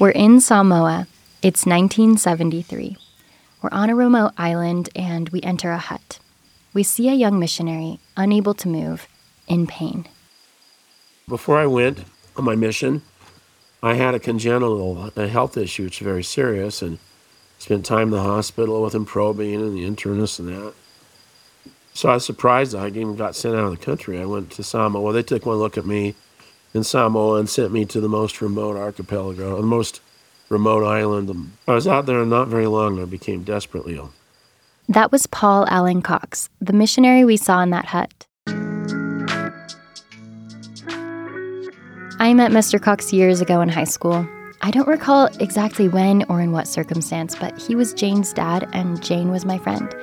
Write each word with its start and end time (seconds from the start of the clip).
We're 0.00 0.10
in 0.10 0.40
Samoa. 0.40 1.06
It's 1.40 1.66
1973. 1.66 2.96
We're 3.62 3.68
on 3.70 3.90
a 3.90 3.94
remote 3.94 4.32
island 4.36 4.88
and 4.96 5.28
we 5.28 5.40
enter 5.42 5.70
a 5.70 5.78
hut. 5.78 6.18
We 6.72 6.82
see 6.82 7.08
a 7.08 7.14
young 7.14 7.38
missionary, 7.38 8.00
unable 8.16 8.54
to 8.54 8.68
move, 8.68 9.06
in 9.46 9.68
pain. 9.68 10.08
Before 11.28 11.58
I 11.58 11.66
went 11.66 12.04
on 12.36 12.44
my 12.44 12.56
mission, 12.56 13.02
I 13.84 13.94
had 13.94 14.16
a 14.16 14.18
congenital 14.18 15.00
uh, 15.00 15.10
a 15.14 15.28
health 15.28 15.56
issue, 15.56 15.84
which 15.84 16.00
is 16.00 16.04
very 16.04 16.24
serious, 16.24 16.82
and 16.82 16.98
spent 17.58 17.86
time 17.86 18.08
in 18.08 18.14
the 18.14 18.22
hospital 18.22 18.82
with 18.82 18.96
him 18.96 19.04
probing 19.04 19.54
and 19.54 19.78
the 19.78 19.88
internist 19.88 20.40
and 20.40 20.48
that. 20.48 20.74
So 21.92 22.08
I 22.08 22.14
was 22.14 22.24
surprised 22.24 22.74
I 22.74 22.88
even 22.88 23.14
got 23.14 23.36
sent 23.36 23.54
out 23.54 23.66
of 23.66 23.70
the 23.70 23.84
country. 23.84 24.20
I 24.20 24.24
went 24.24 24.50
to 24.52 24.64
Samoa. 24.64 25.00
Well, 25.00 25.12
they 25.12 25.22
took 25.22 25.46
one 25.46 25.58
look 25.58 25.78
at 25.78 25.86
me 25.86 26.16
in 26.74 26.82
Samoa 26.82 27.38
and 27.38 27.48
sent 27.48 27.72
me 27.72 27.84
to 27.86 28.00
the 28.00 28.08
most 28.08 28.42
remote 28.42 28.76
archipelago, 28.76 29.56
the 29.56 29.62
most 29.62 30.00
remote 30.48 30.84
island. 30.84 31.52
I 31.68 31.72
was 31.72 31.86
out 31.86 32.06
there 32.06 32.24
not 32.26 32.48
very 32.48 32.66
long. 32.66 32.94
And 32.94 33.02
I 33.02 33.04
became 33.06 33.44
desperately 33.44 33.96
ill. 33.96 34.12
That 34.88 35.10
was 35.10 35.26
Paul 35.26 35.66
Alan 35.68 36.02
Cox, 36.02 36.50
the 36.60 36.74
missionary 36.74 37.24
we 37.24 37.38
saw 37.38 37.62
in 37.62 37.70
that 37.70 37.86
hut. 37.86 38.26
I 42.18 42.34
met 42.34 42.50
Mr. 42.50 42.80
Cox 42.80 43.12
years 43.12 43.40
ago 43.40 43.60
in 43.60 43.68
high 43.68 43.84
school. 43.84 44.26
I 44.60 44.70
don't 44.70 44.88
recall 44.88 45.26
exactly 45.40 45.88
when 45.88 46.24
or 46.28 46.40
in 46.40 46.52
what 46.52 46.68
circumstance, 46.68 47.34
but 47.34 47.58
he 47.58 47.74
was 47.74 47.94
Jane's 47.94 48.32
dad 48.32 48.68
and 48.72 49.02
Jane 49.02 49.30
was 49.30 49.44
my 49.44 49.58
friend. 49.58 49.94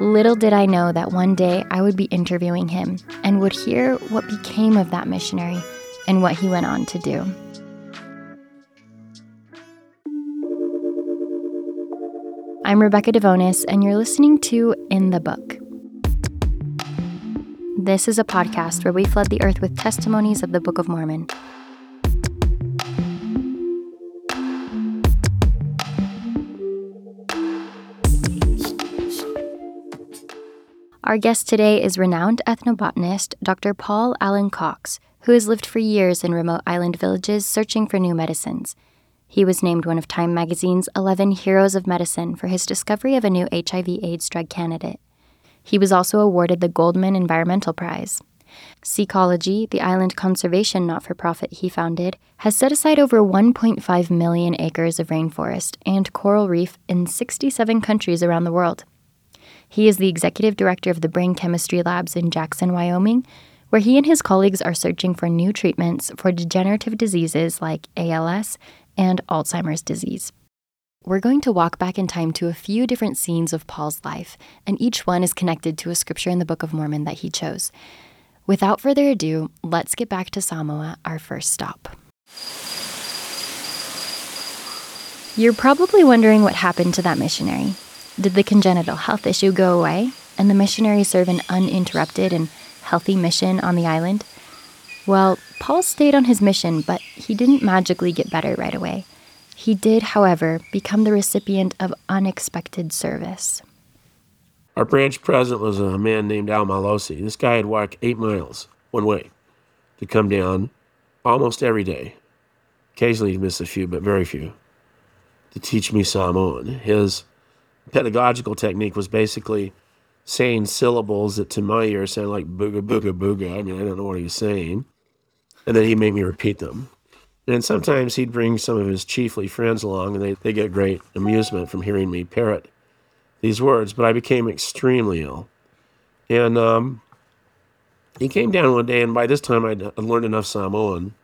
Little 0.00 0.34
did 0.34 0.52
I 0.52 0.66
know 0.66 0.92
that 0.92 1.12
one 1.12 1.34
day 1.34 1.64
I 1.70 1.82
would 1.82 1.96
be 1.96 2.04
interviewing 2.06 2.68
him 2.68 2.98
and 3.22 3.40
would 3.40 3.52
hear 3.52 3.96
what 4.10 4.28
became 4.28 4.76
of 4.76 4.90
that 4.90 5.08
missionary 5.08 5.62
and 6.06 6.22
what 6.22 6.36
he 6.36 6.48
went 6.48 6.66
on 6.66 6.86
to 6.86 6.98
do. 6.98 7.22
I'm 12.64 12.82
Rebecca 12.82 13.12
Devonis, 13.12 13.64
and 13.68 13.84
you're 13.84 13.96
listening 13.96 14.38
to 14.40 14.74
In 14.90 15.10
the 15.10 15.20
Book. 15.20 15.58
This 17.78 18.08
is 18.08 18.18
a 18.18 18.24
podcast 18.24 18.84
where 18.84 18.92
we 18.92 19.04
flood 19.04 19.30
the 19.30 19.40
earth 19.42 19.60
with 19.60 19.78
testimonies 19.78 20.42
of 20.42 20.50
the 20.50 20.60
Book 20.60 20.78
of 20.78 20.88
Mormon. 20.88 21.28
Our 31.04 31.18
guest 31.18 31.48
today 31.48 31.80
is 31.80 31.98
renowned 31.98 32.42
ethnobotanist 32.48 33.34
Dr. 33.40 33.74
Paul 33.74 34.16
Alan 34.20 34.50
Cox, 34.50 34.98
who 35.26 35.32
has 35.32 35.48
lived 35.48 35.66
for 35.66 35.80
years 35.80 36.22
in 36.22 36.32
remote 36.32 36.60
island 36.68 36.96
villages 36.96 37.44
searching 37.44 37.88
for 37.88 37.98
new 37.98 38.14
medicines. 38.14 38.76
He 39.26 39.44
was 39.44 39.60
named 39.60 39.84
one 39.84 39.98
of 39.98 40.06
Time 40.06 40.32
magazine's 40.32 40.88
11 40.94 41.32
Heroes 41.32 41.74
of 41.74 41.84
Medicine 41.84 42.36
for 42.36 42.46
his 42.46 42.64
discovery 42.64 43.16
of 43.16 43.24
a 43.24 43.30
new 43.30 43.48
HIV/AIDS 43.52 44.28
drug 44.28 44.48
candidate. 44.48 45.00
He 45.64 45.78
was 45.78 45.90
also 45.90 46.20
awarded 46.20 46.60
the 46.60 46.68
Goldman 46.68 47.16
Environmental 47.16 47.72
Prize. 47.72 48.22
Seacology, 48.84 49.68
the 49.68 49.80
island 49.80 50.14
conservation 50.14 50.86
not 50.86 51.02
for 51.02 51.16
profit 51.16 51.54
he 51.54 51.68
founded, 51.68 52.16
has 52.38 52.54
set 52.54 52.70
aside 52.70 53.00
over 53.00 53.18
1.5 53.18 54.10
million 54.10 54.54
acres 54.60 55.00
of 55.00 55.08
rainforest 55.08 55.76
and 55.84 56.12
coral 56.12 56.48
reef 56.48 56.78
in 56.88 57.04
67 57.04 57.80
countries 57.80 58.22
around 58.22 58.44
the 58.44 58.52
world. 58.52 58.84
He 59.68 59.88
is 59.88 59.96
the 59.96 60.08
executive 60.08 60.54
director 60.54 60.90
of 60.90 61.00
the 61.00 61.08
Brain 61.08 61.34
Chemistry 61.34 61.82
Labs 61.82 62.14
in 62.14 62.30
Jackson, 62.30 62.72
Wyoming, 62.72 63.26
where 63.70 63.80
he 63.80 63.96
and 63.96 64.06
his 64.06 64.22
colleagues 64.22 64.62
are 64.62 64.74
searching 64.74 65.14
for 65.14 65.28
new 65.28 65.52
treatments 65.52 66.10
for 66.16 66.32
degenerative 66.32 66.96
diseases 66.96 67.60
like 67.60 67.88
ALS 67.96 68.58
and 68.96 69.20
Alzheimer's 69.28 69.82
disease. 69.82 70.32
We're 71.04 71.20
going 71.20 71.40
to 71.42 71.52
walk 71.52 71.78
back 71.78 71.98
in 71.98 72.06
time 72.06 72.32
to 72.32 72.48
a 72.48 72.54
few 72.54 72.86
different 72.86 73.16
scenes 73.16 73.52
of 73.52 73.66
Paul's 73.66 74.04
life, 74.04 74.36
and 74.66 74.80
each 74.80 75.06
one 75.06 75.22
is 75.22 75.32
connected 75.32 75.78
to 75.78 75.90
a 75.90 75.94
scripture 75.94 76.30
in 76.30 76.40
the 76.40 76.44
Book 76.44 76.62
of 76.62 76.72
Mormon 76.72 77.04
that 77.04 77.18
he 77.18 77.30
chose. 77.30 77.70
Without 78.46 78.80
further 78.80 79.08
ado, 79.08 79.50
let's 79.62 79.94
get 79.94 80.08
back 80.08 80.30
to 80.30 80.40
Samoa, 80.40 80.98
our 81.04 81.18
first 81.18 81.52
stop. 81.52 81.96
You're 85.36 85.52
probably 85.52 86.02
wondering 86.02 86.42
what 86.42 86.54
happened 86.54 86.94
to 86.94 87.02
that 87.02 87.18
missionary. 87.18 87.74
Did 88.20 88.34
the 88.34 88.42
congenital 88.42 88.96
health 88.96 89.26
issue 89.26 89.52
go 89.52 89.78
away 89.78 90.10
and 90.38 90.48
the 90.48 90.54
missionary 90.54 91.04
serve 91.04 91.28
an 91.28 91.42
uninterrupted 91.48 92.32
and 92.32 92.48
healthy 92.86 93.16
mission 93.16 93.60
on 93.60 93.76
the 93.76 93.86
island? 93.86 94.24
Well, 95.06 95.38
Paul 95.60 95.82
stayed 95.82 96.14
on 96.14 96.24
his 96.24 96.40
mission, 96.40 96.80
but 96.80 97.00
he 97.00 97.34
didn't 97.34 97.62
magically 97.62 98.12
get 98.12 98.30
better 98.30 98.54
right 98.56 98.74
away. 98.74 99.04
He 99.54 99.74
did, 99.74 100.02
however, 100.02 100.60
become 100.72 101.04
the 101.04 101.12
recipient 101.12 101.74
of 101.78 101.94
unexpected 102.08 102.92
service. 102.92 103.62
Our 104.76 104.84
branch 104.84 105.22
president 105.22 105.62
was 105.62 105.80
a 105.80 105.96
man 105.96 106.28
named 106.28 106.50
Al 106.50 106.66
Malosi. 106.66 107.22
This 107.22 107.36
guy 107.36 107.56
had 107.56 107.66
walked 107.66 107.96
eight 108.02 108.18
miles 108.18 108.68
one 108.90 109.06
way 109.06 109.30
to 109.98 110.06
come 110.06 110.28
down 110.28 110.70
almost 111.24 111.62
every 111.62 111.84
day. 111.84 112.16
Occasionally 112.94 113.32
he'd 113.32 113.40
miss 113.40 113.60
a 113.60 113.66
few, 113.66 113.86
but 113.86 114.02
very 114.02 114.24
few, 114.24 114.52
to 115.52 115.60
teach 115.60 115.92
me 115.92 116.02
Samoan. 116.02 116.66
His 116.66 117.24
pedagogical 117.90 118.54
technique 118.54 118.96
was 118.96 119.08
basically 119.08 119.72
saying 120.26 120.66
syllables 120.66 121.36
that 121.36 121.48
to 121.48 121.62
my 121.62 121.84
ear 121.84 122.06
sound 122.06 122.30
like 122.30 122.44
booga 122.46 122.82
booga 122.82 123.16
booga. 123.16 123.58
I 123.58 123.62
mean, 123.62 123.80
I 123.80 123.84
don't 123.84 123.96
know 123.96 124.04
what 124.04 124.18
he's 124.18 124.34
saying. 124.34 124.84
And 125.66 125.74
then 125.74 125.84
he 125.84 125.94
made 125.94 126.14
me 126.14 126.22
repeat 126.22 126.58
them. 126.58 126.90
And 127.48 127.64
sometimes 127.64 128.16
he'd 128.16 128.32
bring 128.32 128.58
some 128.58 128.76
of 128.76 128.88
his 128.88 129.04
chiefly 129.04 129.46
friends 129.46 129.84
along, 129.84 130.16
and 130.16 130.24
they, 130.24 130.32
they 130.34 130.52
get 130.52 130.72
great 130.72 131.00
amusement 131.14 131.70
from 131.70 131.82
hearing 131.82 132.10
me 132.10 132.24
parrot 132.24 132.68
these 133.40 133.62
words. 133.62 133.92
But 133.92 134.04
I 134.04 134.12
became 134.12 134.48
extremely 134.48 135.22
ill. 135.22 135.48
And 136.28 136.58
um, 136.58 137.02
he 138.18 138.28
came 138.28 138.50
down 138.50 138.72
one 138.72 138.86
day, 138.86 139.00
and 139.00 139.14
by 139.14 139.28
this 139.28 139.40
time 139.40 139.64
I'd 139.64 139.96
learned 139.96 140.24
enough 140.24 140.46
Samoan 140.46 141.14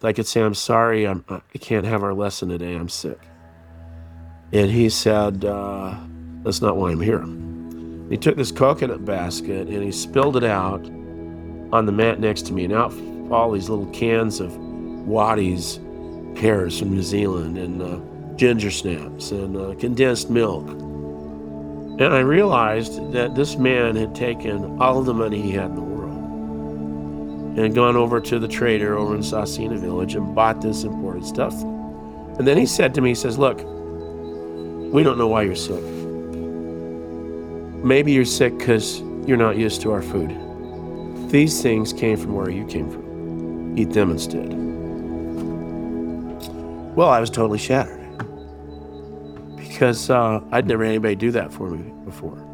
that 0.00 0.08
I 0.08 0.12
could 0.12 0.26
say, 0.26 0.42
I'm 0.42 0.54
sorry, 0.54 1.06
I'm, 1.06 1.24
I 1.30 1.40
can't 1.58 1.86
have 1.86 2.02
our 2.02 2.12
lesson 2.12 2.50
today, 2.50 2.74
I'm 2.74 2.90
sick. 2.90 3.18
And 4.52 4.70
he 4.70 4.90
said, 4.90 5.46
uh, 5.46 5.96
That's 6.42 6.60
not 6.60 6.76
why 6.76 6.90
I'm 6.90 7.00
here. 7.00 7.26
He 8.10 8.16
took 8.16 8.36
this 8.36 8.50
coconut 8.50 9.04
basket 9.04 9.68
and 9.68 9.82
he 9.82 9.92
spilled 9.92 10.36
it 10.36 10.44
out 10.44 10.84
on 11.72 11.84
the 11.84 11.92
mat 11.92 12.18
next 12.18 12.46
to 12.46 12.52
me, 12.54 12.64
and 12.64 12.72
out 12.72 12.94
all 13.30 13.52
these 13.52 13.68
little 13.68 13.90
cans 13.92 14.40
of 14.40 14.56
Wattie's 14.56 15.80
pears 16.34 16.78
from 16.78 16.94
New 16.94 17.02
Zealand 17.02 17.58
and 17.58 17.82
uh, 17.82 17.98
ginger 18.36 18.70
snaps 18.70 19.32
and 19.32 19.56
uh, 19.56 19.74
condensed 19.78 20.30
milk. 20.30 20.66
And 22.00 22.14
I 22.14 22.20
realized 22.20 23.12
that 23.12 23.34
this 23.34 23.56
man 23.56 23.96
had 23.96 24.14
taken 24.14 24.80
all 24.80 25.02
the 25.02 25.12
money 25.12 25.42
he 25.42 25.50
had 25.50 25.66
in 25.66 25.74
the 25.74 25.82
world 25.82 27.58
and 27.58 27.74
gone 27.74 27.96
over 27.96 28.20
to 28.20 28.38
the 28.38 28.48
trader 28.48 28.96
over 28.96 29.14
in 29.14 29.20
Sasina 29.20 29.78
village 29.78 30.14
and 30.14 30.34
bought 30.34 30.62
this 30.62 30.84
imported 30.84 31.26
stuff. 31.26 31.52
And 32.38 32.46
then 32.46 32.56
he 32.56 32.66
said 32.66 32.94
to 32.94 33.00
me, 33.00 33.10
he 33.10 33.14
says, 33.14 33.36
Look, 33.36 33.58
we 33.58 35.02
don't 35.02 35.18
know 35.18 35.26
why 35.26 35.42
you're 35.42 35.56
sick. 35.56 35.97
Maybe 37.84 38.12
you're 38.12 38.24
sick 38.24 38.58
because 38.58 39.00
you're 39.26 39.36
not 39.36 39.56
used 39.56 39.80
to 39.82 39.92
our 39.92 40.02
food. 40.02 40.36
These 41.30 41.62
things 41.62 41.92
came 41.92 42.16
from 42.16 42.34
where 42.34 42.50
you 42.50 42.66
came 42.66 42.90
from. 42.90 43.78
Eat 43.78 43.90
them 43.90 44.10
instead. 44.10 44.52
Well, 46.96 47.08
I 47.08 47.20
was 47.20 47.30
totally 47.30 47.58
shattered 47.58 47.96
because 49.56 50.10
uh, 50.10 50.40
I'd 50.50 50.66
never 50.66 50.82
had 50.82 50.90
anybody 50.90 51.14
do 51.14 51.30
that 51.30 51.52
for 51.52 51.70
me 51.70 51.92
before. 52.04 52.44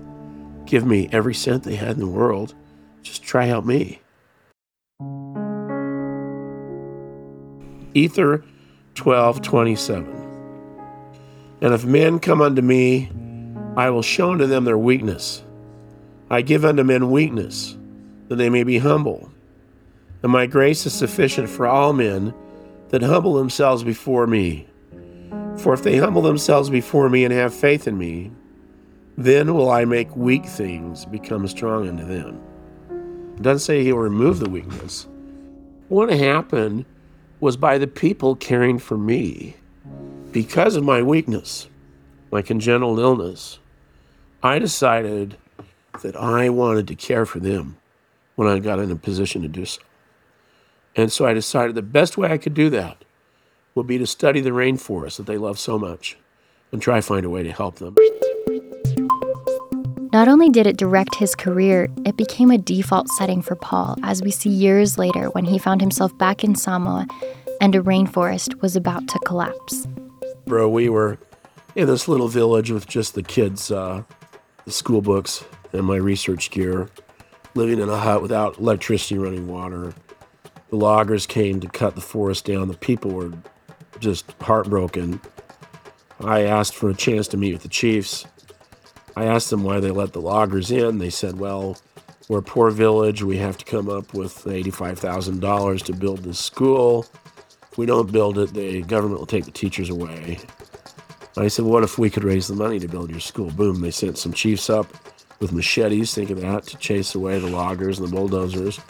Give 0.66 0.84
me 0.84 1.08
every 1.12 1.34
cent 1.34 1.62
they 1.62 1.76
had 1.76 1.92
in 1.92 2.00
the 2.00 2.06
world. 2.06 2.54
Just 3.02 3.22
try 3.22 3.46
help 3.46 3.64
me. 3.64 4.00
Ether 7.94 8.44
1227. 8.96 10.06
And 11.62 11.72
if 11.72 11.84
men 11.84 12.18
come 12.18 12.42
unto 12.42 12.60
me, 12.60 13.08
I 13.76 13.90
will 13.90 14.02
show 14.02 14.32
unto 14.32 14.46
them 14.46 14.64
their 14.64 14.78
weakness. 14.78 15.42
I 16.30 16.42
give 16.42 16.64
unto 16.64 16.84
men 16.84 17.10
weakness, 17.10 17.76
that 18.28 18.36
they 18.36 18.48
may 18.48 18.62
be 18.62 18.78
humble. 18.78 19.30
And 20.22 20.30
my 20.30 20.46
grace 20.46 20.86
is 20.86 20.94
sufficient 20.94 21.50
for 21.50 21.66
all 21.66 21.92
men 21.92 22.32
that 22.90 23.02
humble 23.02 23.34
themselves 23.34 23.82
before 23.82 24.26
me. 24.26 24.66
For 25.58 25.74
if 25.74 25.82
they 25.82 25.96
humble 25.96 26.22
themselves 26.22 26.70
before 26.70 27.08
me 27.08 27.24
and 27.24 27.34
have 27.34 27.52
faith 27.52 27.88
in 27.88 27.98
me, 27.98 28.30
then 29.16 29.54
will 29.54 29.70
I 29.70 29.84
make 29.84 30.14
weak 30.16 30.46
things 30.46 31.04
become 31.04 31.46
strong 31.48 31.88
unto 31.88 32.04
them. 32.04 32.40
It 33.36 33.42
doesn't 33.42 33.60
say 33.60 33.82
he'll 33.82 33.98
remove 33.98 34.38
the 34.38 34.50
weakness. 34.50 35.06
What 35.88 36.10
happened 36.10 36.84
was 37.40 37.56
by 37.56 37.78
the 37.78 37.86
people 37.86 38.36
caring 38.36 38.78
for 38.78 38.96
me 38.96 39.56
because 40.32 40.76
of 40.76 40.84
my 40.84 41.02
weakness, 41.02 41.68
my 42.32 42.42
congenital 42.42 42.98
illness, 42.98 43.58
I 44.44 44.58
decided 44.58 45.38
that 46.02 46.14
I 46.16 46.50
wanted 46.50 46.86
to 46.88 46.94
care 46.94 47.24
for 47.24 47.40
them 47.40 47.78
when 48.34 48.46
I 48.46 48.58
got 48.58 48.78
in 48.78 48.90
a 48.90 48.96
position 48.96 49.40
to 49.40 49.48
do 49.48 49.64
so. 49.64 49.80
And 50.94 51.10
so 51.10 51.24
I 51.24 51.32
decided 51.32 51.74
the 51.74 51.80
best 51.80 52.18
way 52.18 52.30
I 52.30 52.36
could 52.36 52.52
do 52.52 52.68
that 52.68 53.06
would 53.74 53.86
be 53.86 53.96
to 53.96 54.06
study 54.06 54.42
the 54.42 54.50
rainforest 54.50 55.16
that 55.16 55.24
they 55.24 55.38
love 55.38 55.58
so 55.58 55.78
much 55.78 56.18
and 56.72 56.82
try 56.82 56.96
to 56.96 57.02
find 57.02 57.24
a 57.24 57.30
way 57.30 57.42
to 57.42 57.52
help 57.52 57.76
them. 57.76 57.96
Not 60.12 60.28
only 60.28 60.50
did 60.50 60.66
it 60.66 60.76
direct 60.76 61.14
his 61.14 61.34
career, 61.34 61.88
it 62.04 62.18
became 62.18 62.50
a 62.50 62.58
default 62.58 63.08
setting 63.16 63.40
for 63.40 63.56
Paul, 63.56 63.96
as 64.02 64.22
we 64.22 64.30
see 64.30 64.50
years 64.50 64.98
later 64.98 65.30
when 65.30 65.46
he 65.46 65.58
found 65.58 65.80
himself 65.80 66.16
back 66.18 66.44
in 66.44 66.54
Samoa 66.54 67.06
and 67.62 67.74
a 67.74 67.80
rainforest 67.80 68.60
was 68.60 68.76
about 68.76 69.08
to 69.08 69.18
collapse. 69.20 69.88
Bro, 70.44 70.68
we 70.68 70.90
were 70.90 71.16
in 71.74 71.86
this 71.86 72.08
little 72.08 72.28
village 72.28 72.70
with 72.70 72.86
just 72.86 73.14
the 73.14 73.22
kids, 73.22 73.70
uh, 73.70 74.02
the 74.64 74.72
school 74.72 75.02
books, 75.02 75.44
and 75.72 75.84
my 75.84 75.96
research 75.96 76.50
gear, 76.50 76.88
living 77.54 77.80
in 77.80 77.88
a 77.88 77.98
hut 77.98 78.22
without 78.22 78.58
electricity, 78.58 79.18
running 79.18 79.46
water. 79.46 79.94
The 80.70 80.76
loggers 80.76 81.26
came 81.26 81.60
to 81.60 81.68
cut 81.68 81.94
the 81.94 82.00
forest 82.00 82.44
down. 82.46 82.68
The 82.68 82.74
people 82.74 83.12
were 83.12 83.32
just 84.00 84.30
heartbroken. 84.40 85.20
I 86.20 86.42
asked 86.42 86.74
for 86.74 86.90
a 86.90 86.94
chance 86.94 87.28
to 87.28 87.36
meet 87.36 87.52
with 87.52 87.62
the 87.62 87.68
chiefs. 87.68 88.24
I 89.16 89.26
asked 89.26 89.50
them 89.50 89.62
why 89.62 89.80
they 89.80 89.90
let 89.90 90.12
the 90.12 90.20
loggers 90.20 90.70
in. 90.70 90.98
They 90.98 91.10
said, 91.10 91.38
well, 91.38 91.78
we're 92.28 92.38
a 92.38 92.42
poor 92.42 92.70
village. 92.70 93.22
We 93.22 93.36
have 93.38 93.58
to 93.58 93.64
come 93.64 93.88
up 93.88 94.14
with 94.14 94.44
$85,000 94.44 95.82
to 95.84 95.92
build 95.92 96.20
this 96.20 96.38
school. 96.38 97.06
If 97.70 97.78
we 97.78 97.86
don't 97.86 98.10
build 98.10 98.38
it, 98.38 98.54
the 98.54 98.82
government 98.82 99.20
will 99.20 99.26
take 99.26 99.44
the 99.44 99.50
teachers 99.50 99.90
away. 99.90 100.38
I 101.36 101.48
said, 101.48 101.64
what 101.64 101.82
if 101.82 101.98
we 101.98 102.10
could 102.10 102.22
raise 102.22 102.46
the 102.46 102.54
money 102.54 102.78
to 102.78 102.86
build 102.86 103.10
your 103.10 103.20
school? 103.20 103.50
Boom, 103.50 103.80
they 103.80 103.90
sent 103.90 104.18
some 104.18 104.32
chiefs 104.32 104.70
up 104.70 104.86
with 105.40 105.52
machetes, 105.52 106.14
think 106.14 106.30
of 106.30 106.40
that, 106.40 106.64
to 106.68 106.76
chase 106.76 107.14
away 107.14 107.38
the 107.38 107.48
loggers 107.48 107.98
and 107.98 108.08
the 108.08 108.12
bulldozers. 108.14 108.80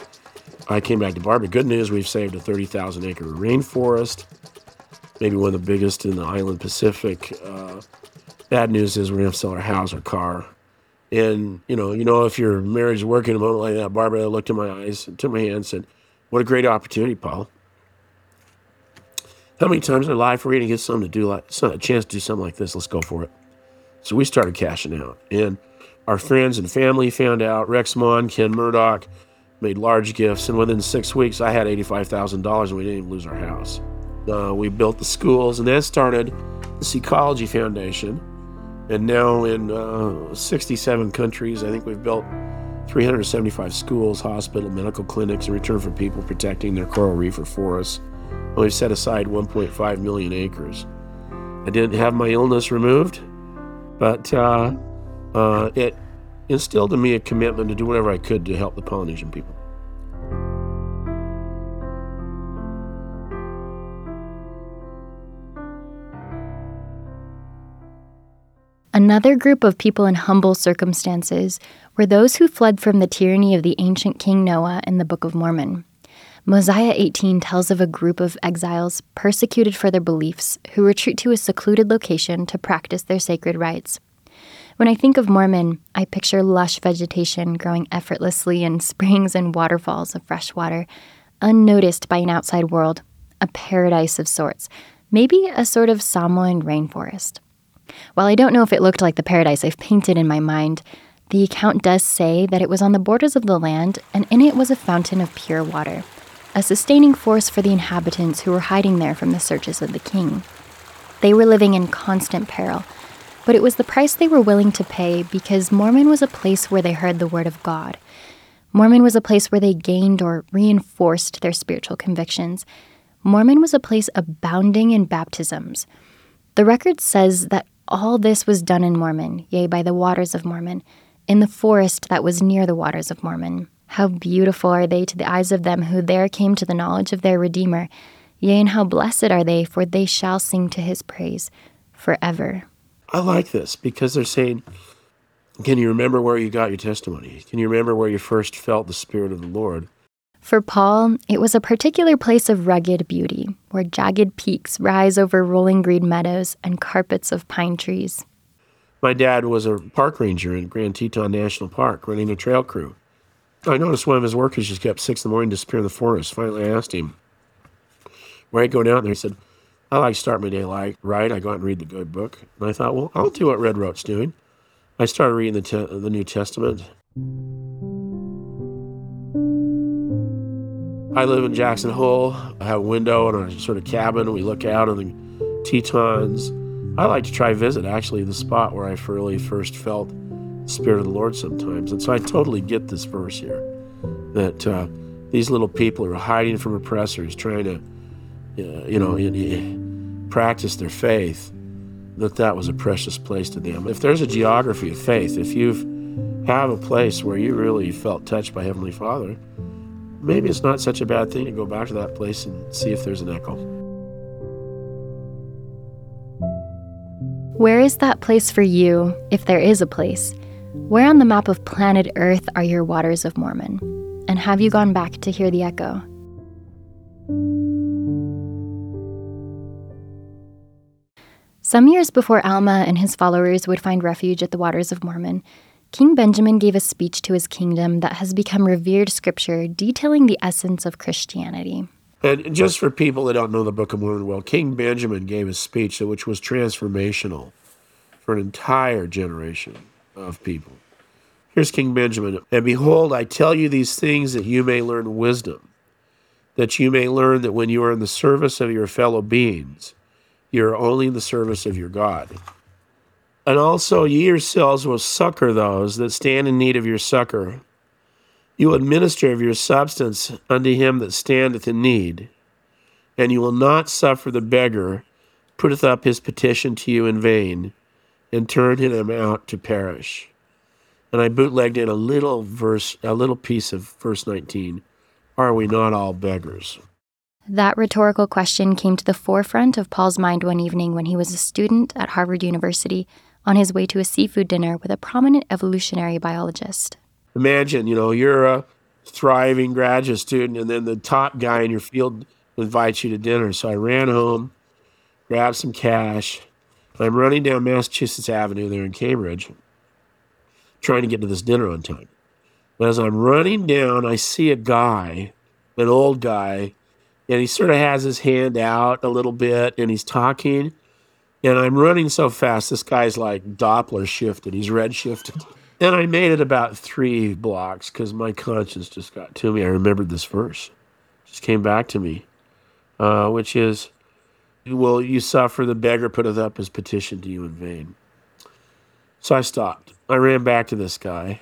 I 0.69 0.79
came 0.79 0.99
back 0.99 1.15
to 1.15 1.19
Barbara. 1.19 1.47
Good 1.47 1.65
news, 1.65 1.89
we've 1.89 2.07
saved 2.07 2.35
a 2.35 2.39
30,000 2.39 3.03
acre 3.03 3.25
rainforest, 3.25 4.25
maybe 5.19 5.35
one 5.35 5.55
of 5.55 5.65
the 5.65 5.65
biggest 5.65 6.05
in 6.05 6.17
the 6.17 6.23
island 6.23 6.61
Pacific. 6.61 7.33
Uh, 7.43 7.81
bad 8.49 8.69
news 8.69 8.95
is 8.95 9.11
we're 9.11 9.19
going 9.19 9.31
to 9.31 9.37
sell 9.37 9.51
our 9.51 9.59
house 9.59 9.93
or 9.93 10.01
car. 10.01 10.45
And, 11.11 11.61
you 11.67 11.75
know, 11.75 11.93
you 11.93 12.05
know, 12.05 12.25
if 12.25 12.37
your 12.37 12.61
marriage 12.61 12.99
is 12.99 13.05
working 13.05 13.35
a 13.35 13.39
moment 13.39 13.59
like 13.59 13.75
that, 13.75 13.89
Barbara 13.89 14.27
looked 14.27 14.49
in 14.49 14.55
my 14.55 14.69
eyes, 14.69 15.09
took 15.17 15.31
my 15.31 15.39
hand, 15.39 15.55
and 15.55 15.65
said, 15.65 15.87
What 16.29 16.41
a 16.41 16.45
great 16.45 16.65
opportunity, 16.65 17.15
Paul. 17.15 17.49
How 19.59 19.67
many 19.69 19.79
times 19.79 20.05
in 20.05 20.11
our 20.11 20.17
life 20.17 20.45
are 20.45 20.49
we 20.49 20.55
going 20.55 20.67
to 20.67 20.73
get 20.73 20.81
something 20.81 21.03
to 21.03 21.07
do 21.07 21.27
like 21.27 21.45
a 21.61 21.77
chance 21.77 22.03
to 22.03 22.11
do 22.11 22.19
something 22.19 22.43
like 22.43 22.57
this? 22.57 22.75
Let's 22.75 22.87
go 22.87 23.01
for 23.01 23.23
it. 23.23 23.31
So 24.01 24.17
we 24.17 24.25
started 24.25 24.53
cashing 24.53 24.99
out. 24.99 25.17
And 25.31 25.57
our 26.07 26.17
friends 26.17 26.57
and 26.57 26.69
family 26.69 27.09
found 27.09 27.41
out. 27.41 27.69
Rex 27.69 27.93
Maughan, 27.93 28.29
Ken 28.29 28.51
Murdoch 28.51 29.07
made 29.61 29.77
large 29.77 30.13
gifts. 30.13 30.49
And 30.49 30.57
within 30.57 30.81
six 30.81 31.15
weeks, 31.15 31.39
I 31.39 31.51
had 31.51 31.67
$85,000 31.67 32.67
and 32.67 32.77
we 32.77 32.83
didn't 32.83 32.97
even 32.97 33.09
lose 33.09 33.25
our 33.25 33.35
house. 33.35 33.79
Uh, 34.29 34.53
we 34.53 34.67
built 34.67 34.97
the 34.97 35.05
schools 35.05 35.59
and 35.59 35.67
then 35.67 35.81
started 35.81 36.27
the 36.27 36.85
Seacology 36.85 37.47
Foundation. 37.47 38.19
And 38.89 39.07
now 39.07 39.45
in 39.45 39.71
uh, 39.71 40.35
67 40.35 41.11
countries, 41.11 41.63
I 41.63 41.71
think 41.71 41.85
we've 41.85 42.03
built 42.03 42.25
375 42.89 43.73
schools, 43.73 44.19
hospital, 44.19 44.69
medical 44.69 45.05
clinics 45.05 45.47
in 45.47 45.53
return 45.53 45.79
for 45.79 45.91
people 45.91 46.21
protecting 46.23 46.75
their 46.75 46.85
coral 46.85 47.15
reef 47.15 47.39
or 47.39 47.45
forests. 47.45 48.01
We've 48.57 48.73
set 48.73 48.91
aside 48.91 49.27
1.5 49.27 49.97
million 49.99 50.33
acres. 50.33 50.85
I 51.65 51.69
didn't 51.69 51.97
have 51.97 52.13
my 52.13 52.29
illness 52.29 52.71
removed, 52.71 53.21
but 53.99 54.33
uh, 54.33 54.75
uh, 55.33 55.71
it 55.75 55.95
instilled 56.47 56.93
in 56.93 57.01
me 57.01 57.15
a 57.15 57.19
commitment 57.19 57.69
to 57.69 57.75
do 57.75 57.85
whatever 57.85 58.11
I 58.11 58.17
could 58.17 58.45
to 58.45 58.55
help 58.55 58.75
the 58.75 58.81
Polynesian 58.81 59.31
people. 59.31 59.55
Another 68.93 69.35
group 69.35 69.65
of 69.65 69.77
people 69.77 70.05
in 70.05 70.15
humble 70.15 70.55
circumstances 70.55 71.59
were 71.97 72.05
those 72.05 72.37
who 72.37 72.47
fled 72.47 72.79
from 72.79 72.99
the 72.99 73.07
tyranny 73.07 73.53
of 73.53 73.61
the 73.61 73.75
ancient 73.77 74.19
King 74.19 74.45
Noah 74.45 74.81
in 74.87 74.99
the 74.99 75.03
Book 75.03 75.25
of 75.25 75.35
Mormon. 75.35 75.83
Mosiah 76.47 76.93
18 76.95 77.39
tells 77.39 77.71
of 77.71 77.81
a 77.81 77.87
group 77.87 78.19
of 78.19 78.37
exiles 78.43 79.01
persecuted 79.15 79.75
for 79.75 79.89
their 79.89 79.99
beliefs 79.99 80.59
who 80.73 80.85
retreat 80.85 81.17
to 81.17 81.31
a 81.31 81.37
secluded 81.37 81.89
location 81.89 82.45
to 82.45 82.59
practice 82.59 83.01
their 83.01 83.17
sacred 83.17 83.57
rites. 83.57 83.99
When 84.75 84.87
I 84.87 84.93
think 84.93 85.17
of 85.17 85.27
Mormon, 85.27 85.81
I 85.95 86.05
picture 86.05 86.43
lush 86.43 86.79
vegetation 86.81 87.55
growing 87.55 87.87
effortlessly 87.91 88.63
in 88.63 88.79
springs 88.91 89.33
and 89.33 89.55
waterfalls 89.55 90.13
of 90.13 90.21
fresh 90.21 90.53
water, 90.53 90.85
unnoticed 91.41 92.07
by 92.07 92.17
an 92.17 92.29
outside 92.29 92.69
world, 92.69 93.01
a 93.41 93.47
paradise 93.47 94.19
of 94.19 94.27
sorts, 94.27 94.69
maybe 95.09 95.49
a 95.55 95.65
sort 95.65 95.89
of 95.89 96.03
Samoan 96.03 96.61
rainforest. 96.61 97.39
While 98.13 98.27
I 98.27 98.35
don't 98.35 98.53
know 98.53 98.61
if 98.61 98.71
it 98.71 98.83
looked 98.83 99.01
like 99.01 99.15
the 99.15 99.23
paradise 99.23 99.63
I've 99.63 99.77
painted 99.77 100.15
in 100.15 100.27
my 100.27 100.39
mind, 100.39 100.83
the 101.31 101.41
account 101.41 101.81
does 101.81 102.03
say 102.03 102.45
that 102.45 102.61
it 102.61 102.69
was 102.69 102.83
on 102.83 102.91
the 102.91 102.99
borders 102.99 103.35
of 103.35 103.47
the 103.47 103.59
land 103.59 103.97
and 104.13 104.27
in 104.29 104.41
it 104.41 104.55
was 104.55 104.69
a 104.69 104.75
fountain 104.75 105.21
of 105.21 105.33
pure 105.33 105.63
water 105.63 106.03
a 106.55 106.63
sustaining 106.63 107.13
force 107.13 107.49
for 107.49 107.61
the 107.61 107.73
inhabitants 107.73 108.41
who 108.41 108.51
were 108.51 108.61
hiding 108.61 108.97
there 108.97 109.13
from 109.13 109.31
the 109.31 109.39
searches 109.41 109.81
of 109.81 109.91
the 109.91 109.99
king. 109.99 110.41
They 111.19 111.33
were 111.33 111.45
living 111.45 111.73
in 111.73 111.87
constant 111.87 112.47
peril, 112.47 112.85
but 113.45 113.55
it 113.55 113.61
was 113.61 113.75
the 113.75 113.83
price 113.83 114.13
they 114.13 114.29
were 114.29 114.39
willing 114.39 114.71
to 114.71 114.83
pay 114.85 115.23
because 115.23 115.69
Mormon 115.69 116.07
was 116.07 116.21
a 116.21 116.27
place 116.27 116.71
where 116.71 116.81
they 116.81 116.93
heard 116.93 117.19
the 117.19 117.27
word 117.27 117.45
of 117.45 117.61
God. 117.61 117.97
Mormon 118.71 119.03
was 119.03 119.17
a 119.17 119.21
place 119.21 119.51
where 119.51 119.59
they 119.59 119.73
gained 119.73 120.21
or 120.21 120.45
reinforced 120.53 121.41
their 121.41 121.51
spiritual 121.51 121.97
convictions. 121.97 122.65
Mormon 123.21 123.59
was 123.59 123.73
a 123.73 123.79
place 123.79 124.09
abounding 124.15 124.91
in 124.91 125.05
baptisms. 125.05 125.85
The 126.55 126.63
record 126.63 127.01
says 127.01 127.47
that 127.47 127.67
all 127.89 128.17
this 128.17 128.47
was 128.47 128.63
done 128.63 128.83
in 128.83 128.97
Mormon, 128.97 129.45
yea, 129.49 129.67
by 129.67 129.83
the 129.83 129.93
waters 129.93 130.33
of 130.33 130.45
Mormon, 130.45 130.83
in 131.27 131.41
the 131.41 131.47
forest 131.47 132.07
that 132.07 132.23
was 132.23 132.41
near 132.41 132.65
the 132.65 132.75
waters 132.75 133.11
of 133.11 133.23
Mormon. 133.23 133.67
How 133.87 134.07
beautiful 134.07 134.69
are 134.69 134.87
they 134.87 135.05
to 135.05 135.17
the 135.17 135.29
eyes 135.29 135.51
of 135.51 135.63
them 135.63 135.83
who 135.83 136.01
there 136.01 136.27
came 136.27 136.55
to 136.55 136.65
the 136.65 136.73
knowledge 136.73 137.13
of 137.13 137.21
their 137.21 137.39
Redeemer. 137.39 137.87
Yea, 138.39 138.59
and 138.59 138.69
how 138.69 138.83
blessed 138.83 139.31
are 139.31 139.43
they, 139.43 139.63
for 139.63 139.85
they 139.85 140.05
shall 140.05 140.39
sing 140.39 140.69
to 140.69 140.81
his 140.81 141.01
praise 141.01 141.49
forever. 141.93 142.63
I 143.09 143.19
like 143.19 143.51
this 143.51 143.75
because 143.75 144.13
they're 144.13 144.23
saying, 144.23 144.63
Can 145.63 145.77
you 145.77 145.87
remember 145.87 146.21
where 146.21 146.37
you 146.37 146.49
got 146.49 146.69
your 146.69 146.77
testimony? 146.77 147.43
Can 147.49 147.59
you 147.59 147.69
remember 147.69 147.95
where 147.95 148.09
you 148.09 148.17
first 148.17 148.55
felt 148.55 148.87
the 148.87 148.93
Spirit 148.93 149.31
of 149.31 149.41
the 149.41 149.47
Lord? 149.47 149.87
For 150.41 150.61
Paul, 150.61 151.17
it 151.27 151.41
was 151.41 151.55
a 151.55 151.61
particular 151.61 152.17
place 152.17 152.49
of 152.49 152.67
rugged 152.67 153.07
beauty, 153.07 153.47
where 153.71 153.83
jagged 153.83 154.35
peaks 154.35 154.79
rise 154.79 155.17
over 155.17 155.43
rolling 155.43 155.81
green 155.81 156.07
meadows 156.07 156.55
and 156.63 156.79
carpets 156.79 157.31
of 157.31 157.47
pine 157.47 157.77
trees. 157.77 158.25
My 159.01 159.13
dad 159.13 159.45
was 159.45 159.65
a 159.65 159.79
park 159.79 160.19
ranger 160.19 160.55
in 160.55 160.67
Grand 160.67 160.95
Teton 160.95 161.31
National 161.31 161.69
Park, 161.69 162.07
running 162.07 162.29
a 162.29 162.35
trail 162.35 162.63
crew. 162.63 162.95
I 163.67 163.77
noticed 163.77 164.05
one 164.05 164.17
of 164.17 164.23
his 164.23 164.35
workers 164.35 164.67
just 164.67 164.81
kept 164.81 164.99
six 164.99 165.23
in 165.23 165.29
the 165.29 165.33
morning 165.33 165.49
disappearing 165.49 165.83
in 165.83 165.87
the 165.87 165.89
forest. 165.89 166.33
Finally, 166.33 166.65
I 166.65 166.69
asked 166.69 166.93
him 166.93 167.15
where 168.51 168.63
I 168.63 168.67
go 168.67 168.83
down 168.83 169.03
there. 169.03 169.11
He 169.11 169.15
said, 169.15 169.35
I 169.91 169.97
like 169.97 170.13
to 170.13 170.19
start 170.19 170.41
my 170.41 170.49
day 170.49 170.65
like 170.65 170.97
right. 171.01 171.31
I 171.31 171.39
go 171.39 171.49
out 171.49 171.55
and 171.55 171.63
read 171.63 171.79
the 171.79 171.85
good 171.85 172.11
book. 172.11 172.39
And 172.59 172.69
I 172.69 172.73
thought, 172.73 172.95
well, 172.95 173.11
I'll 173.15 173.29
do 173.29 173.47
what 173.47 173.59
Red 173.59 173.77
Roach's 173.77 174.03
doing. 174.03 174.33
I 174.99 175.05
started 175.05 175.33
reading 175.35 175.53
the, 175.53 175.61
te- 175.61 175.99
the 175.99 176.09
New 176.09 176.23
Testament. 176.23 176.83
I 181.17 181.23
live 181.25 181.45
in 181.45 181.53
Jackson 181.53 181.91
Hole. 181.91 182.33
I 182.59 182.65
have 182.65 182.77
a 182.77 182.81
window 182.81 183.29
and 183.29 183.51
a 183.51 183.59
sort 183.59 183.77
of 183.77 183.85
cabin. 183.85 184.33
We 184.33 184.41
look 184.41 184.65
out 184.65 184.89
on 184.89 184.97
the 184.97 185.63
Tetons. 185.65 186.51
I 186.97 187.05
like 187.05 187.23
to 187.25 187.31
try 187.31 187.53
visit 187.53 187.85
actually 187.85 188.23
the 188.23 188.33
spot 188.33 188.73
where 188.73 188.85
I 188.85 188.97
really 189.07 189.37
first 189.37 189.75
felt 189.75 190.11
Spirit 190.65 190.99
of 190.99 191.05
the 191.05 191.11
Lord 191.11 191.35
sometimes. 191.35 191.91
And 191.91 192.01
so 192.01 192.13
I 192.13 192.17
totally 192.17 192.61
get 192.61 192.87
this 192.87 193.03
verse 193.05 193.39
here 193.39 193.61
that 194.33 194.67
uh, 194.67 194.87
these 195.31 195.49
little 195.49 195.67
people 195.67 196.05
are 196.05 196.13
hiding 196.13 196.57
from 196.57 196.75
oppressors, 196.75 197.35
trying 197.35 197.63
to, 197.63 197.75
uh, 198.59 198.85
you 198.87 198.99
know, 198.99 200.29
practice 200.29 200.75
their 200.75 200.89
faith, 200.89 201.51
that 202.17 202.35
that 202.37 202.55
was 202.55 202.67
a 202.67 202.73
precious 202.73 203.17
place 203.17 203.49
to 203.51 203.59
them. 203.59 203.87
If 203.87 203.99
there's 203.99 204.21
a 204.21 204.27
geography 204.27 204.91
of 204.91 204.99
faith, 204.99 205.37
if 205.37 205.53
you 205.53 206.43
have 206.47 206.69
a 206.69 206.77
place 206.77 207.23
where 207.23 207.37
you 207.37 207.55
really 207.55 207.91
felt 207.91 208.25
touched 208.25 208.53
by 208.53 208.63
Heavenly 208.63 208.91
Father, 208.91 209.35
maybe 210.21 210.49
it's 210.49 210.63
not 210.63 210.79
such 210.81 211.01
a 211.01 211.05
bad 211.05 211.31
thing 211.31 211.45
to 211.45 211.51
go 211.51 211.65
back 211.65 211.87
to 211.89 211.93
that 211.95 212.15
place 212.15 212.45
and 212.45 212.73
see 212.73 212.91
if 212.91 213.03
there's 213.03 213.21
an 213.21 213.29
echo. 213.29 213.55
Where 217.57 217.79
is 217.79 217.97
that 217.97 218.19
place 218.19 218.51
for 218.51 218.61
you, 218.61 219.15
if 219.31 219.45
there 219.45 219.59
is 219.59 219.81
a 219.81 219.87
place? 219.87 220.33
Where 220.87 221.07
on 221.07 221.17
the 221.17 221.25
map 221.25 221.47
of 221.47 221.65
planet 221.65 222.11
Earth 222.15 222.47
are 222.55 222.63
your 222.63 222.83
waters 222.83 223.25
of 223.25 223.37
Mormon? 223.37 223.79
And 224.27 224.37
have 224.37 224.61
you 224.61 224.69
gone 224.69 224.93
back 224.93 225.13
to 225.21 225.31
hear 225.31 225.49
the 225.49 225.63
echo? 225.63 226.01
Some 231.61 231.87
years 231.87 232.11
before 232.11 232.45
Alma 232.45 232.83
and 232.87 232.99
his 232.99 233.15
followers 233.15 233.67
would 233.67 233.81
find 233.81 234.03
refuge 234.03 234.43
at 234.43 234.51
the 234.51 234.59
waters 234.59 234.91
of 234.91 235.03
Mormon, 235.03 235.41
King 235.91 236.13
Benjamin 236.13 236.59
gave 236.59 236.75
a 236.75 236.79
speech 236.79 237.23
to 237.23 237.33
his 237.33 237.47
kingdom 237.47 238.01
that 238.01 238.13
has 238.13 238.33
become 238.35 238.67
revered 238.67 239.09
scripture 239.09 239.67
detailing 239.67 240.27
the 240.27 240.37
essence 240.43 240.85
of 240.85 240.99
Christianity. 240.99 241.87
And 242.21 242.55
just 242.55 242.77
for 242.77 242.91
people 242.91 243.25
that 243.25 243.33
don't 243.33 243.51
know 243.51 243.63
the 243.63 243.71
Book 243.71 243.93
of 243.93 244.01
Mormon 244.01 244.27
well, 244.27 244.41
King 244.41 244.75
Benjamin 244.75 245.25
gave 245.25 245.47
a 245.47 245.53
speech 245.53 245.99
which 246.01 246.27
was 246.27 246.39
transformational 246.39 247.51
for 248.19 248.35
an 248.35 248.39
entire 248.39 249.07
generation 249.07 249.77
of 250.15 250.43
people. 250.43 250.73
Here's 251.49 251.71
King 251.71 251.93
Benjamin. 251.93 252.39
And 252.51 252.65
behold, 252.65 253.13
I 253.13 253.23
tell 253.23 253.55
you 253.55 253.69
these 253.69 253.95
things 253.95 254.33
that 254.33 254.45
you 254.45 254.63
may 254.63 254.81
learn 254.81 255.17
wisdom, 255.17 255.69
that 256.55 256.79
you 256.79 256.91
may 256.91 257.07
learn 257.07 257.41
that 257.41 257.53
when 257.53 257.69
you 257.69 257.83
are 257.83 257.91
in 257.91 257.99
the 257.99 258.07
service 258.07 258.59
of 258.59 258.71
your 258.71 258.87
fellow 258.87 259.21
beings, 259.21 259.93
you 260.51 260.65
are 260.65 260.75
only 260.75 261.07
in 261.07 261.13
the 261.13 261.21
service 261.21 261.65
of 261.65 261.77
your 261.77 261.89
God. 261.89 262.29
And 263.45 263.57
also, 263.57 264.05
ye 264.05 264.25
yourselves 264.25 264.87
will 264.87 264.99
succor 264.99 265.53
those 265.53 265.97
that 265.97 266.11
stand 266.11 266.47
in 266.47 266.57
need 266.57 266.75
of 266.75 266.85
your 266.85 266.97
succor. 266.97 267.61
You 268.57 268.69
will 268.69 268.75
administer 268.75 269.31
of 269.31 269.41
your 269.41 269.53
substance 269.53 270.31
unto 270.49 270.73
him 270.73 270.99
that 270.99 271.13
standeth 271.13 271.67
in 271.67 271.81
need, 271.81 272.29
and 273.17 273.31
you 273.31 273.41
will 273.41 273.51
not 273.51 273.89
suffer 273.89 274.31
the 274.31 274.41
beggar 274.41 275.03
putteth 275.57 275.83
up 275.83 276.03
his 276.03 276.19
petition 276.19 276.75
to 276.75 276.91
you 276.91 277.05
in 277.05 277.19
vain, 277.19 277.73
and 278.35 278.49
turned 278.49 278.79
him 278.79 279.09
out 279.09 279.47
to 279.47 279.57
perish. 279.57 280.29
And 281.11 281.21
I 281.21 281.29
bootlegged 281.29 281.77
in 281.77 281.87
a 281.87 281.93
little 281.93 282.43
verse, 282.43 282.97
a 283.01 283.13
little 283.13 283.35
piece 283.35 283.71
of 283.71 283.89
verse 283.99 284.27
19. 284.27 284.81
Are 285.37 285.53
we 285.53 285.67
not 285.67 285.93
all 285.93 286.13
beggars? 286.13 286.79
That 287.47 287.77
rhetorical 287.77 288.27
question 288.27 288.75
came 288.75 288.97
to 288.97 289.05
the 289.05 289.13
forefront 289.13 289.77
of 289.77 289.89
Paul's 289.89 290.17
mind 290.17 290.43
one 290.43 290.59
evening 290.59 290.95
when 290.95 291.05
he 291.05 291.15
was 291.15 291.33
a 291.33 291.37
student 291.37 291.93
at 291.95 292.09
Harvard 292.09 292.43
University 292.43 293.07
on 293.45 293.55
his 293.55 293.71
way 293.71 293.85
to 293.85 293.99
a 293.99 294.03
seafood 294.03 294.47
dinner 294.47 294.77
with 294.77 294.91
a 294.91 294.97
prominent 294.97 295.45
evolutionary 295.49 296.17
biologist. 296.17 296.97
Imagine, 297.35 297.85
you 297.85 297.95
know, 297.95 298.11
you're 298.11 298.45
a 298.45 298.65
thriving 299.05 299.73
graduate 299.73 300.19
student, 300.19 300.57
and 300.57 300.69
then 300.69 300.85
the 300.85 300.95
top 300.95 301.37
guy 301.37 301.61
in 301.61 301.69
your 301.69 301.79
field 301.79 302.25
invites 302.57 303.03
you 303.03 303.11
to 303.11 303.17
dinner. 303.17 303.53
So 303.53 303.69
I 303.69 303.75
ran 303.75 304.07
home, 304.07 304.51
grabbed 305.27 305.57
some 305.57 305.71
cash. 305.71 306.41
I'm 307.01 307.15
running 307.15 307.43
down 307.43 307.63
Massachusetts 307.63 308.29
Avenue 308.29 308.69
there 308.69 308.85
in 308.85 308.91
Cambridge, 308.91 309.49
trying 310.81 311.01
to 311.01 311.07
get 311.07 311.21
to 311.21 311.27
this 311.27 311.41
dinner 311.41 311.69
on 311.69 311.81
time. 311.81 312.07
But 312.77 312.89
as 312.89 312.99
I'm 312.99 313.15
running 313.15 313.65
down, 313.65 314.05
I 314.05 314.15
see 314.15 314.51
a 314.51 314.55
guy, 314.55 315.33
an 315.77 315.87
old 315.87 316.19
guy, 316.19 316.73
and 317.27 317.39
he 317.39 317.47
sort 317.47 317.69
of 317.69 317.77
has 317.77 318.03
his 318.03 318.19
hand 318.19 318.57
out 318.57 319.03
a 319.03 319.09
little 319.09 319.31
bit 319.31 319.73
and 319.77 319.89
he's 319.89 320.03
talking. 320.03 320.73
And 321.43 321.57
I'm 321.57 321.77
running 321.77 322.09
so 322.09 322.29
fast, 322.29 322.69
this 322.69 322.83
guy's 322.83 323.17
like 323.17 323.55
Doppler 323.57 324.07
shifted. 324.07 324.53
He's 324.53 324.71
red 324.71 324.95
shifted. 324.95 325.35
And 325.77 325.93
I 325.93 326.05
made 326.05 326.31
it 326.31 326.39
about 326.39 326.77
three 326.77 327.33
blocks 327.33 327.89
because 327.89 328.13
my 328.13 328.31
conscience 328.31 328.87
just 328.87 329.13
got 329.13 329.35
to 329.35 329.51
me. 329.51 329.61
I 329.61 329.67
remembered 329.67 330.07
this 330.07 330.23
verse, 330.23 330.71
just 331.25 331.41
came 331.41 331.61
back 331.61 331.89
to 331.89 331.99
me, 331.99 332.25
uh, 332.97 333.27
which 333.27 333.57
is, 333.57 333.89
Will 334.67 334.99
you 334.99 335.19
suffer 335.19 335.63
the 335.63 335.75
beggar 335.75 336.09
putteth 336.09 336.39
up 336.39 336.57
his 336.57 336.69
petition 336.69 337.21
to 337.21 337.29
you 337.29 337.43
in 337.45 337.51
vain? 337.51 337.95
So 339.19 339.35
I 339.35 339.41
stopped. 339.41 339.93
I 340.09 340.15
ran 340.15 340.43
back 340.43 340.67
to 340.67 340.75
this 340.75 340.97
guy 340.97 341.39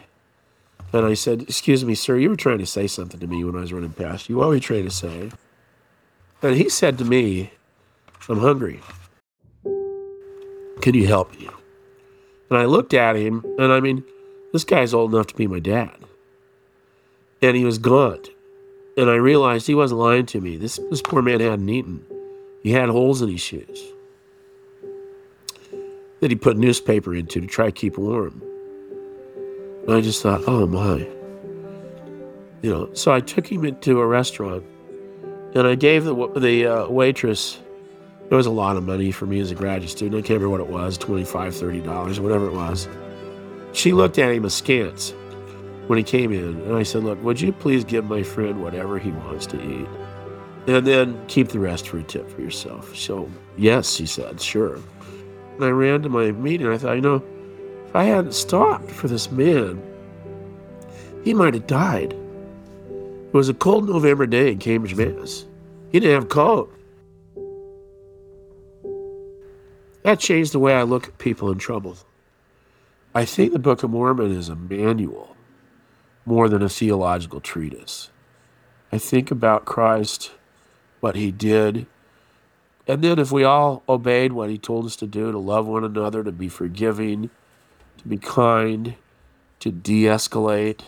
and 0.91 1.05
I 1.05 1.13
said, 1.13 1.43
Excuse 1.43 1.85
me, 1.85 1.95
sir, 1.95 2.17
you 2.17 2.29
were 2.29 2.35
trying 2.35 2.57
to 2.57 2.65
say 2.65 2.85
something 2.85 3.19
to 3.19 3.27
me 3.27 3.43
when 3.43 3.55
I 3.55 3.61
was 3.61 3.71
running 3.71 3.91
past 3.91 4.27
you. 4.27 4.37
What 4.37 4.49
were 4.49 4.55
you 4.55 4.59
trying 4.59 4.83
to 4.85 4.91
say? 4.91 5.31
And 6.41 6.55
he 6.55 6.67
said 6.67 6.97
to 6.97 7.05
me, 7.05 7.51
I'm 8.27 8.39
hungry. 8.39 8.81
Can 10.81 10.93
you 10.93 11.07
help 11.07 11.31
me? 11.39 11.49
And 12.49 12.59
I 12.59 12.65
looked 12.65 12.93
at 12.93 13.15
him, 13.15 13.43
and 13.57 13.71
I 13.71 13.79
mean, 13.79 14.03
this 14.51 14.65
guy's 14.65 14.93
old 14.93 15.13
enough 15.13 15.27
to 15.27 15.35
be 15.35 15.47
my 15.47 15.59
dad. 15.59 15.95
And 17.41 17.55
he 17.55 17.63
was 17.63 17.77
gaunt. 17.77 18.29
And 18.97 19.09
I 19.09 19.15
realized 19.15 19.65
he 19.65 19.75
wasn't 19.75 20.01
lying 20.01 20.25
to 20.27 20.41
me. 20.41 20.57
This, 20.57 20.79
this 20.89 21.01
poor 21.01 21.21
man 21.21 21.39
hadn't 21.39 21.69
eaten. 21.69 22.05
He 22.63 22.72
had 22.72 22.89
holes 22.89 23.22
in 23.22 23.29
his 23.29 23.41
shoes 23.41 23.84
that 26.22 26.32
he 26.32 26.36
put 26.38 26.58
newspaper 26.58 27.13
into 27.13 27.41
to 27.41 27.48
try 27.48 27.65
to 27.65 27.72
keep 27.72 27.98
warm. 27.98 28.41
And 29.86 29.93
I 29.93 30.00
just 30.00 30.22
thought, 30.22 30.43
oh 30.48 30.65
my. 30.65 31.00
You 32.62 32.72
know, 32.72 32.93
so 32.93 33.12
I 33.12 33.20
took 33.20 33.46
him 33.46 33.65
into 33.65 34.00
a 34.00 34.08
restaurant 34.08 34.63
and 35.53 35.67
I 35.67 35.75
gave 35.75 36.05
the, 36.05 36.15
the 36.38 36.65
uh, 36.65 36.88
waitress, 36.88 37.60
it 38.32 38.34
was 38.34 38.46
a 38.46 38.51
lot 38.51 38.77
of 38.77 38.84
money 38.86 39.12
for 39.12 39.25
me 39.25 39.41
as 39.41 39.51
a 39.51 39.55
graduate 39.55 39.91
student. 39.91 40.24
I 40.24 40.25
can't 40.25 40.41
remember 40.41 40.50
what 40.50 40.62
it 40.62 40.74
was 40.74 40.98
$25, 40.98 41.84
$30, 41.84 42.20
whatever 42.20 42.48
it 42.48 42.53
was. 42.53 42.88
She 43.74 43.91
looked 43.91 44.17
at 44.17 44.32
him 44.32 44.46
askance 44.46 45.13
when 45.88 45.98
he 45.98 46.03
came 46.03 46.32
in. 46.32 46.62
And 46.62 46.75
I 46.75 46.84
said, 46.84 47.03
Look, 47.03 47.22
would 47.24 47.41
you 47.41 47.51
please 47.51 47.84
give 47.84 48.05
my 48.05 48.24
friend 48.24 48.63
whatever 48.63 48.98
he 48.98 49.12
wants 49.12 49.46
to 49.48 49.62
eat? 49.62 49.88
And 50.67 50.88
then 50.88 51.25
keep 51.27 51.50
the 51.50 51.60
rest 51.60 51.88
for 51.89 51.98
a 51.98 52.03
tip 52.03 52.29
for 52.29 52.41
yourself. 52.41 52.96
So, 52.96 53.29
yes, 53.58 53.98
he 53.98 54.05
said, 54.05 54.39
sure. 54.39 54.79
And 55.55 55.65
I 55.65 55.70
ran 55.70 56.01
to 56.03 56.10
my 56.10 56.32
meeting. 56.32 56.67
I 56.67 56.77
thought, 56.77 56.96
you 56.96 57.01
know, 57.01 57.24
if 57.88 57.96
I 57.96 58.05
hadn't 58.05 58.34
stopped 58.34 58.89
for 58.89 59.08
this 59.08 59.29
man, 59.29 59.82
he 61.24 61.34
might 61.34 61.53
have 61.53 61.67
died. 61.67 62.13
It 62.13 63.34
was 63.34 63.50
a 63.50 63.53
cold 63.53 63.89
November 63.89 64.25
day 64.25 64.51
in 64.51 64.60
Cambridge, 64.60 64.96
Mass. 64.96 65.46
He 65.91 66.00
didn't 66.00 66.15
have 66.15 66.24
a 66.24 66.27
coat. 66.27 66.74
That 70.03 70.20
changed 70.20 70.53
the 70.53 70.60
way 70.60 70.74
I 70.74 70.84
look 70.84 71.08
at 71.08 71.17
people 71.17 71.51
in 71.51 71.58
trouble. 71.58 71.98
I 73.15 73.25
think 73.25 73.53
the 73.53 73.60
Book 73.60 73.84
of 73.84 73.91
Mormon 73.91 74.32
is 74.32 74.50
a 74.50 74.55
manual 74.55 75.36
more 76.25 76.50
than 76.50 76.62
a 76.62 76.70
theological 76.70 77.39
treatise. 77.39 78.10
I 78.91 78.98
think 78.98 79.32
about 79.32 79.65
Christ, 79.65 80.32
what 81.03 81.17
he 81.17 81.31
did, 81.31 81.86
and 82.88 83.03
then 83.03 83.19
if 83.19 83.29
we 83.29 83.43
all 83.43 83.83
obeyed 83.89 84.31
what 84.31 84.50
he 84.50 84.57
told 84.57 84.86
us 84.86 84.95
to 84.95 85.05
do, 85.05 85.33
to 85.33 85.38
love 85.38 85.67
one 85.67 85.83
another, 85.83 86.24
to 86.24 86.31
be 86.31 86.48
forgiving, 86.48 87.29
to 87.98 88.07
be 88.07 88.17
kind, 88.17 88.95
to 89.60 89.69
de 89.69 90.03
escalate, 90.03 90.81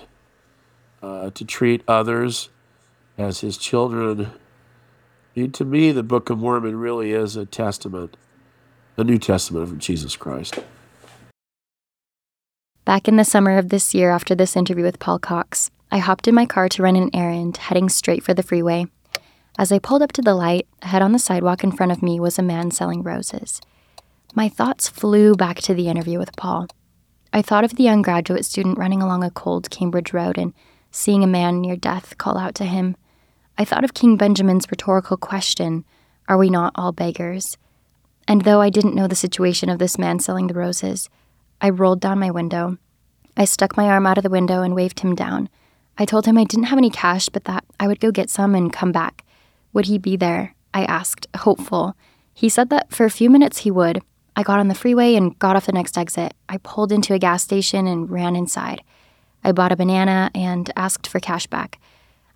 uh, 1.03 1.31
to 1.31 1.43
treat 1.43 1.84
others 1.86 2.48
as 3.17 3.41
his 3.41 3.57
children. 3.57 4.31
I 5.36 5.39
mean, 5.39 5.51
to 5.51 5.65
me, 5.65 5.91
the 5.91 6.01
Book 6.01 6.29
of 6.29 6.38
Mormon 6.38 6.77
really 6.77 7.12
is 7.12 7.36
a 7.36 7.45
testament, 7.45 8.15
a 8.95 9.03
New 9.03 9.17
Testament 9.17 9.63
of 9.69 9.77
Jesus 9.79 10.15
Christ. 10.15 10.60
Back 12.86 13.10
in 13.10 13.17
the 13.17 13.25
summer 13.25 13.57
of 13.57 13.67
this 13.67 13.93
year, 13.93 14.12
after 14.12 14.34
this 14.34 14.55
interview 14.55 14.86
with 14.86 15.00
Paul 15.00 15.19
Cox, 15.19 15.72
I 15.91 15.98
hopped 15.98 16.27
in 16.29 16.36
my 16.36 16.45
car 16.45 16.69
to 16.69 16.84
run 16.84 16.95
an 16.95 17.10
errand, 17.13 17.57
heading 17.57 17.89
straight 17.89 18.24
for 18.24 18.34
the 18.34 18.43
freeway. 18.43 18.88
As 19.57 19.71
I 19.71 19.79
pulled 19.79 20.01
up 20.01 20.12
to 20.13 20.21
the 20.21 20.35
light, 20.35 20.67
ahead 20.81 21.01
on 21.01 21.13
the 21.13 21.19
sidewalk 21.19 21.63
in 21.63 21.71
front 21.71 21.93
of 21.93 22.03
me 22.03 22.19
was 22.19 22.38
a 22.38 22.43
man 22.43 22.71
selling 22.71 23.03
roses. 23.03 23.62
My 24.33 24.50
thoughts 24.50 24.89
flew 24.89 25.33
back 25.33 25.57
to 25.62 25.74
the 25.74 25.88
interview 25.88 26.19
with 26.19 26.35
Paul. 26.35 26.67
I 27.31 27.41
thought 27.41 27.63
of 27.63 27.75
the 27.75 27.83
young 27.83 28.01
graduate 28.01 28.43
student 28.43 28.77
running 28.77 29.01
along 29.01 29.24
a 29.24 29.31
cold 29.31 29.69
Cambridge 29.69 30.12
road 30.12 30.38
and 30.38 30.53
seeing 30.91 31.24
a 31.24 31.27
man 31.27 31.62
near 31.62 31.77
death 31.77 32.17
call 32.17 32.38
out 32.38 32.53
to 32.55 32.65
him. 32.65 32.97
I 33.57 33.63
thought 33.63 33.85
of 33.85 33.93
King 33.93 34.17
Benjamin's 34.17 34.69
rhetorical 34.69 35.15
question 35.15 35.85
Are 36.27 36.38
we 36.38 36.50
not 36.50 36.74
all 36.75 36.91
beggars? 36.91 37.57
And 38.27 38.41
though 38.41 38.59
I 38.59 38.69
didn't 38.69 38.95
know 38.95 39.07
the 39.07 39.15
situation 39.15 39.69
of 39.69 39.79
this 39.79 39.97
man 39.97 40.19
selling 40.19 40.47
the 40.47 40.53
roses, 40.53 41.09
I 41.62 41.69
rolled 41.69 42.01
down 42.01 42.19
my 42.19 42.31
window. 42.31 42.77
I 43.38 43.45
stuck 43.45 43.77
my 43.77 43.85
arm 43.85 44.05
out 44.05 44.17
of 44.17 44.24
the 44.24 44.29
window 44.29 44.63
and 44.63 44.75
waved 44.75 45.00
him 45.00 45.15
down. 45.15 45.47
I 45.97 46.03
told 46.03 46.25
him 46.25 46.38
I 46.38 46.43
didn't 46.43 46.65
have 46.65 46.77
any 46.77 46.89
cash, 46.89 47.29
but 47.29 47.45
that 47.45 47.63
I 47.79 47.88
would 47.88 48.01
go 48.01 48.12
get 48.12 48.29
some 48.29 48.53
and 48.53 48.74
come 48.74 48.91
back. 48.91 49.25
Would 49.75 49.88
he 49.88 49.98
be 49.98 50.15
there? 50.15 50.55
I 50.74 50.86
asked, 50.86 51.27
hopeful. 51.36 51.98
He 52.34 52.48
said 52.48 52.70
that 52.70 52.94
for 52.94 53.05
a 53.05 53.12
few 53.12 53.29
minutes 53.29 53.60
he 53.60 53.72
would. 53.72 54.01
I 54.34 54.41
got 54.41 54.60
on 54.60 54.70
the 54.70 54.74
freeway 54.74 55.15
and 55.15 55.38
got 55.38 55.58
off 55.58 55.65
the 55.65 55.74
next 55.74 55.98
exit. 55.98 56.34
I 56.48 56.60
pulled 56.60 56.94
into 56.94 57.13
a 57.13 57.20
gas 57.20 57.44
station 57.44 57.86
and 57.86 58.10
ran 58.10 58.38
inside. 58.38 58.82
I 59.44 59.51
bought 59.51 59.74
a 59.74 59.75
banana 59.75 60.32
and 60.34 60.72
asked 60.77 61.08
for 61.08 61.20
cash 61.20 61.46
back. 61.48 61.77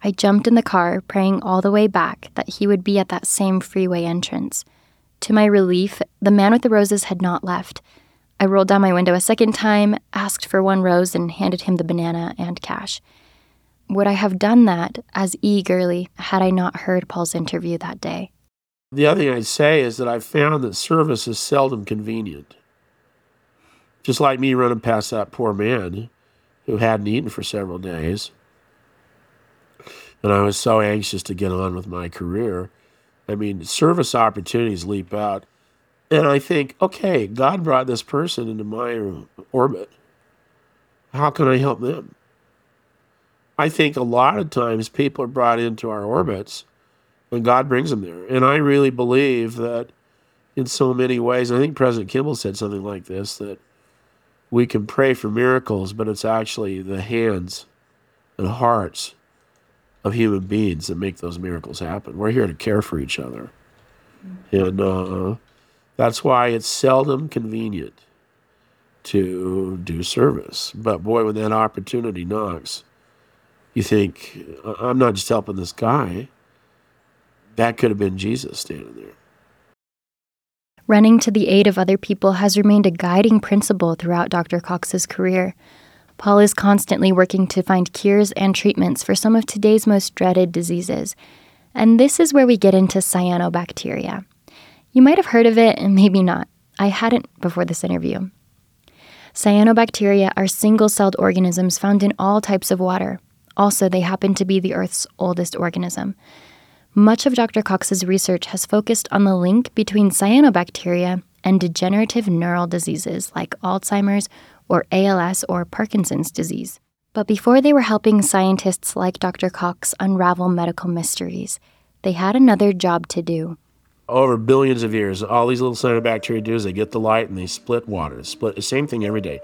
I 0.04 0.12
jumped 0.12 0.48
in 0.48 0.56
the 0.56 0.62
car, 0.62 1.00
praying 1.00 1.42
all 1.42 1.62
the 1.62 1.72
way 1.72 1.88
back 1.88 2.30
that 2.36 2.50
he 2.50 2.68
would 2.68 2.84
be 2.84 3.00
at 3.00 3.08
that 3.08 3.26
same 3.26 3.62
freeway 3.62 4.04
entrance. 4.04 4.66
To 5.22 5.34
my 5.34 5.46
relief, 5.46 6.02
the 6.22 6.32
man 6.32 6.52
with 6.52 6.64
the 6.64 6.70
roses 6.70 7.06
had 7.06 7.22
not 7.22 7.46
left. 7.46 7.82
I 8.38 8.48
rolled 8.48 8.68
down 8.68 8.82
my 8.82 8.92
window 8.92 9.14
a 9.14 9.22
second 9.22 9.56
time, 9.56 9.96
asked 10.12 10.46
for 10.46 10.62
one 10.62 10.82
rose, 10.82 11.16
and 11.16 11.32
handed 11.32 11.62
him 11.62 11.78
the 11.78 11.86
banana 11.86 12.36
and 12.38 12.62
cash. 12.62 13.00
Would 13.90 14.06
I 14.06 14.12
have 14.12 14.38
done 14.38 14.66
that 14.66 15.00
as 15.16 15.36
eagerly 15.42 16.10
had 16.16 16.44
I 16.44 16.52
not 16.52 16.82
heard 16.82 17.10
Paul's 17.10 17.34
interview 17.34 17.80
that 17.80 18.00
day? 18.00 18.32
The 18.92 19.08
other 19.08 19.22
thing 19.22 19.34
I'd 19.34 19.48
say 19.48 19.82
is 19.82 19.98
that 19.98 20.08
I've 20.08 20.24
found 20.24 20.64
that 20.64 20.76
service 20.76 21.28
is 21.28 21.40
seldom 21.40 21.86
convenient. 21.86 22.56
Just 24.04 24.20
like 24.20 24.40
me 24.40 24.54
running 24.54 24.80
past 24.80 25.10
that 25.10 25.32
poor 25.32 25.54
man 25.54 26.10
who 26.68 26.78
hadn't 26.78 27.08
eaten 27.08 27.30
for 27.30 27.42
several 27.42 27.80
days. 27.80 28.30
And 30.22 30.32
I 30.32 30.42
was 30.42 30.58
so 30.58 30.82
anxious 30.82 31.24
to 31.24 31.34
get 31.34 31.52
on 31.52 31.76
with 31.76 31.88
my 31.88 32.10
career. 32.10 32.70
I 33.28 33.34
mean, 33.34 33.64
service 33.64 34.14
opportunities 34.14 34.86
leap 34.86 35.14
out. 35.16 35.46
And 36.12 36.28
I 36.28 36.38
think, 36.38 36.76
okay, 36.80 37.26
God 37.26 37.64
brought 37.64 37.88
this 37.88 38.04
person 38.04 38.50
into 38.50 38.64
my 38.64 39.24
orbit. 39.52 39.90
How 41.12 41.32
can 41.32 41.48
I 41.48 41.58
help 41.58 41.80
them? 41.82 42.14
I 43.60 43.68
think 43.68 43.98
a 43.98 44.04
lot 44.04 44.40
of 44.40 44.50
times 44.50 44.88
people 44.88 45.22
are 45.26 45.28
brought 45.28 45.60
into 45.60 45.90
our 45.90 46.06
orbits 46.06 46.64
when 47.28 47.44
God 47.44 47.68
brings 47.68 47.90
them 47.90 48.00
there. 48.00 48.26
And 48.28 48.46
I 48.46 48.56
really 48.56 48.90
believe 48.90 49.58
that 49.58 49.90
in 50.56 50.66
so 50.66 50.94
many 50.94 51.20
ways, 51.20 51.52
I 51.52 51.58
think 51.58 51.76
President 51.76 52.10
Kimball 52.10 52.38
said 52.38 52.56
something 52.56 52.82
like 52.82 53.06
this 53.06 53.38
that 53.38 53.60
we 54.50 54.66
can 54.66 54.88
pray 54.88 55.14
for 55.14 55.30
miracles, 55.30 55.92
but 55.92 56.08
it's 56.08 56.24
actually 56.24 56.82
the 56.82 57.02
hands 57.02 57.66
and 58.38 58.48
hearts 58.48 59.14
of 60.06 60.14
human 60.14 60.48
beings 60.48 60.88
that 60.88 60.96
make 60.96 61.18
those 61.18 61.38
miracles 61.38 61.80
happen. 61.80 62.18
We're 62.18 62.32
here 62.32 62.48
to 62.48 62.54
care 62.54 62.82
for 62.82 62.98
each 62.98 63.20
other. 63.20 63.50
And 64.54 64.80
uh, 64.80 65.36
that's 65.98 66.24
why 66.24 66.48
it's 66.48 66.66
seldom 66.66 67.28
convenient 67.28 68.00
to 69.04 69.76
do 69.84 70.02
service. 70.02 70.72
But 70.74 71.04
boy, 71.04 71.26
when 71.26 71.36
that 71.36 71.52
opportunity 71.52 72.24
knocks, 72.24 72.86
you 73.74 73.84
think, 73.84 74.38
I'm 74.80 74.98
not 74.98 75.14
just 75.16 75.30
helping 75.30 75.56
this 75.56 75.72
guy. 75.72 76.28
That 77.56 77.78
could 77.78 77.92
have 77.92 77.98
been 77.98 78.18
Jesus 78.18 78.60
standing 78.60 78.96
there. 78.96 79.14
Running 80.88 81.20
to 81.20 81.30
the 81.30 81.50
aid 81.50 81.68
of 81.68 81.78
other 81.78 81.98
people 81.98 82.34
has 82.34 82.58
remained 82.58 82.88
a 82.88 82.92
guiding 82.92 83.40
principle 83.40 83.94
throughout 83.94 84.30
Dr. 84.30 84.60
Cox's 84.60 85.06
career. 85.06 85.54
Paul 86.18 86.40
is 86.40 86.54
constantly 86.54 87.12
working 87.12 87.48
to 87.48 87.62
find 87.62 87.94
cures 87.94 88.32
and 88.32 88.56
treatments 88.56 89.04
for 89.04 89.14
some 89.14 89.36
of 89.36 89.46
today's 89.46 89.86
most 89.86 90.16
dreaded 90.16 90.52
diseases. 90.52 91.16
And 91.76 92.00
this 92.00 92.20
is 92.20 92.34
where 92.34 92.48
we 92.48 92.58
get 92.58 92.74
into 92.74 93.00
cyanobacteria. 93.00 94.26
You 94.92 95.02
might 95.04 95.18
have 95.18 95.28
heard 95.28 95.46
of 95.46 95.58
it, 95.58 95.78
and 95.78 95.94
maybe 95.94 96.24
not. 96.24 96.48
I 96.80 96.88
hadn't 96.88 97.28
before 97.40 97.66
this 97.66 97.84
interview. 97.84 98.32
Cyanobacteria 99.34 100.32
are 100.36 100.48
single 100.48 100.90
celled 100.90 101.16
organisms 101.20 101.78
found 101.78 102.02
in 102.02 102.14
all 102.18 102.42
types 102.42 102.72
of 102.72 102.80
water. 102.80 103.20
Also, 103.60 103.90
they 103.90 104.00
happen 104.00 104.34
to 104.34 104.46
be 104.46 104.62
the 104.62 104.74
Earth's 104.74 105.06
oldest 105.20 105.54
organism. 105.54 106.16
Much 106.96 107.26
of 107.26 107.36
Dr. 107.36 107.62
Cox's 107.62 108.06
research 108.06 108.46
has 108.48 108.66
focused 108.66 109.10
on 109.12 109.26
the 109.26 109.36
link 109.36 109.76
between 109.76 110.10
cyanobacteria 110.10 111.22
and 111.44 111.60
degenerative 111.60 112.30
neural 112.30 112.68
diseases 112.68 113.34
like 113.36 113.60
Alzheimer's 113.60 114.30
or 114.70 114.86
ALS 114.94 115.44
or 115.50 115.66
Parkinson's 115.66 116.32
disease. 116.32 116.80
But 117.12 117.28
before 117.28 117.60
they 117.60 117.74
were 117.74 117.82
helping 117.82 118.22
scientists 118.22 118.96
like 118.96 119.20
Dr. 119.20 119.50
Cox 119.50 119.94
unravel 120.00 120.48
medical 120.48 120.90
mysteries, 120.90 121.60
they 122.04 122.14
had 122.14 122.38
another 122.38 122.72
job 122.72 123.08
to 123.10 123.22
do. 123.22 123.58
Over 124.08 124.38
billions 124.38 124.84
of 124.84 124.94
years, 124.94 125.22
all 125.22 125.48
these 125.48 125.60
little 125.60 125.76
cyanobacteria 125.76 126.42
do 126.42 126.56
is 126.56 126.64
they 126.64 126.72
get 126.72 126.92
the 126.92 127.00
light 127.00 127.28
and 127.28 127.38
they 127.38 127.46
split 127.46 127.90
water. 127.90 128.24
Split 128.24 128.56
the 128.56 128.62
same 128.62 128.88
thing 128.88 129.04
every 129.04 129.22
day. 129.22 129.42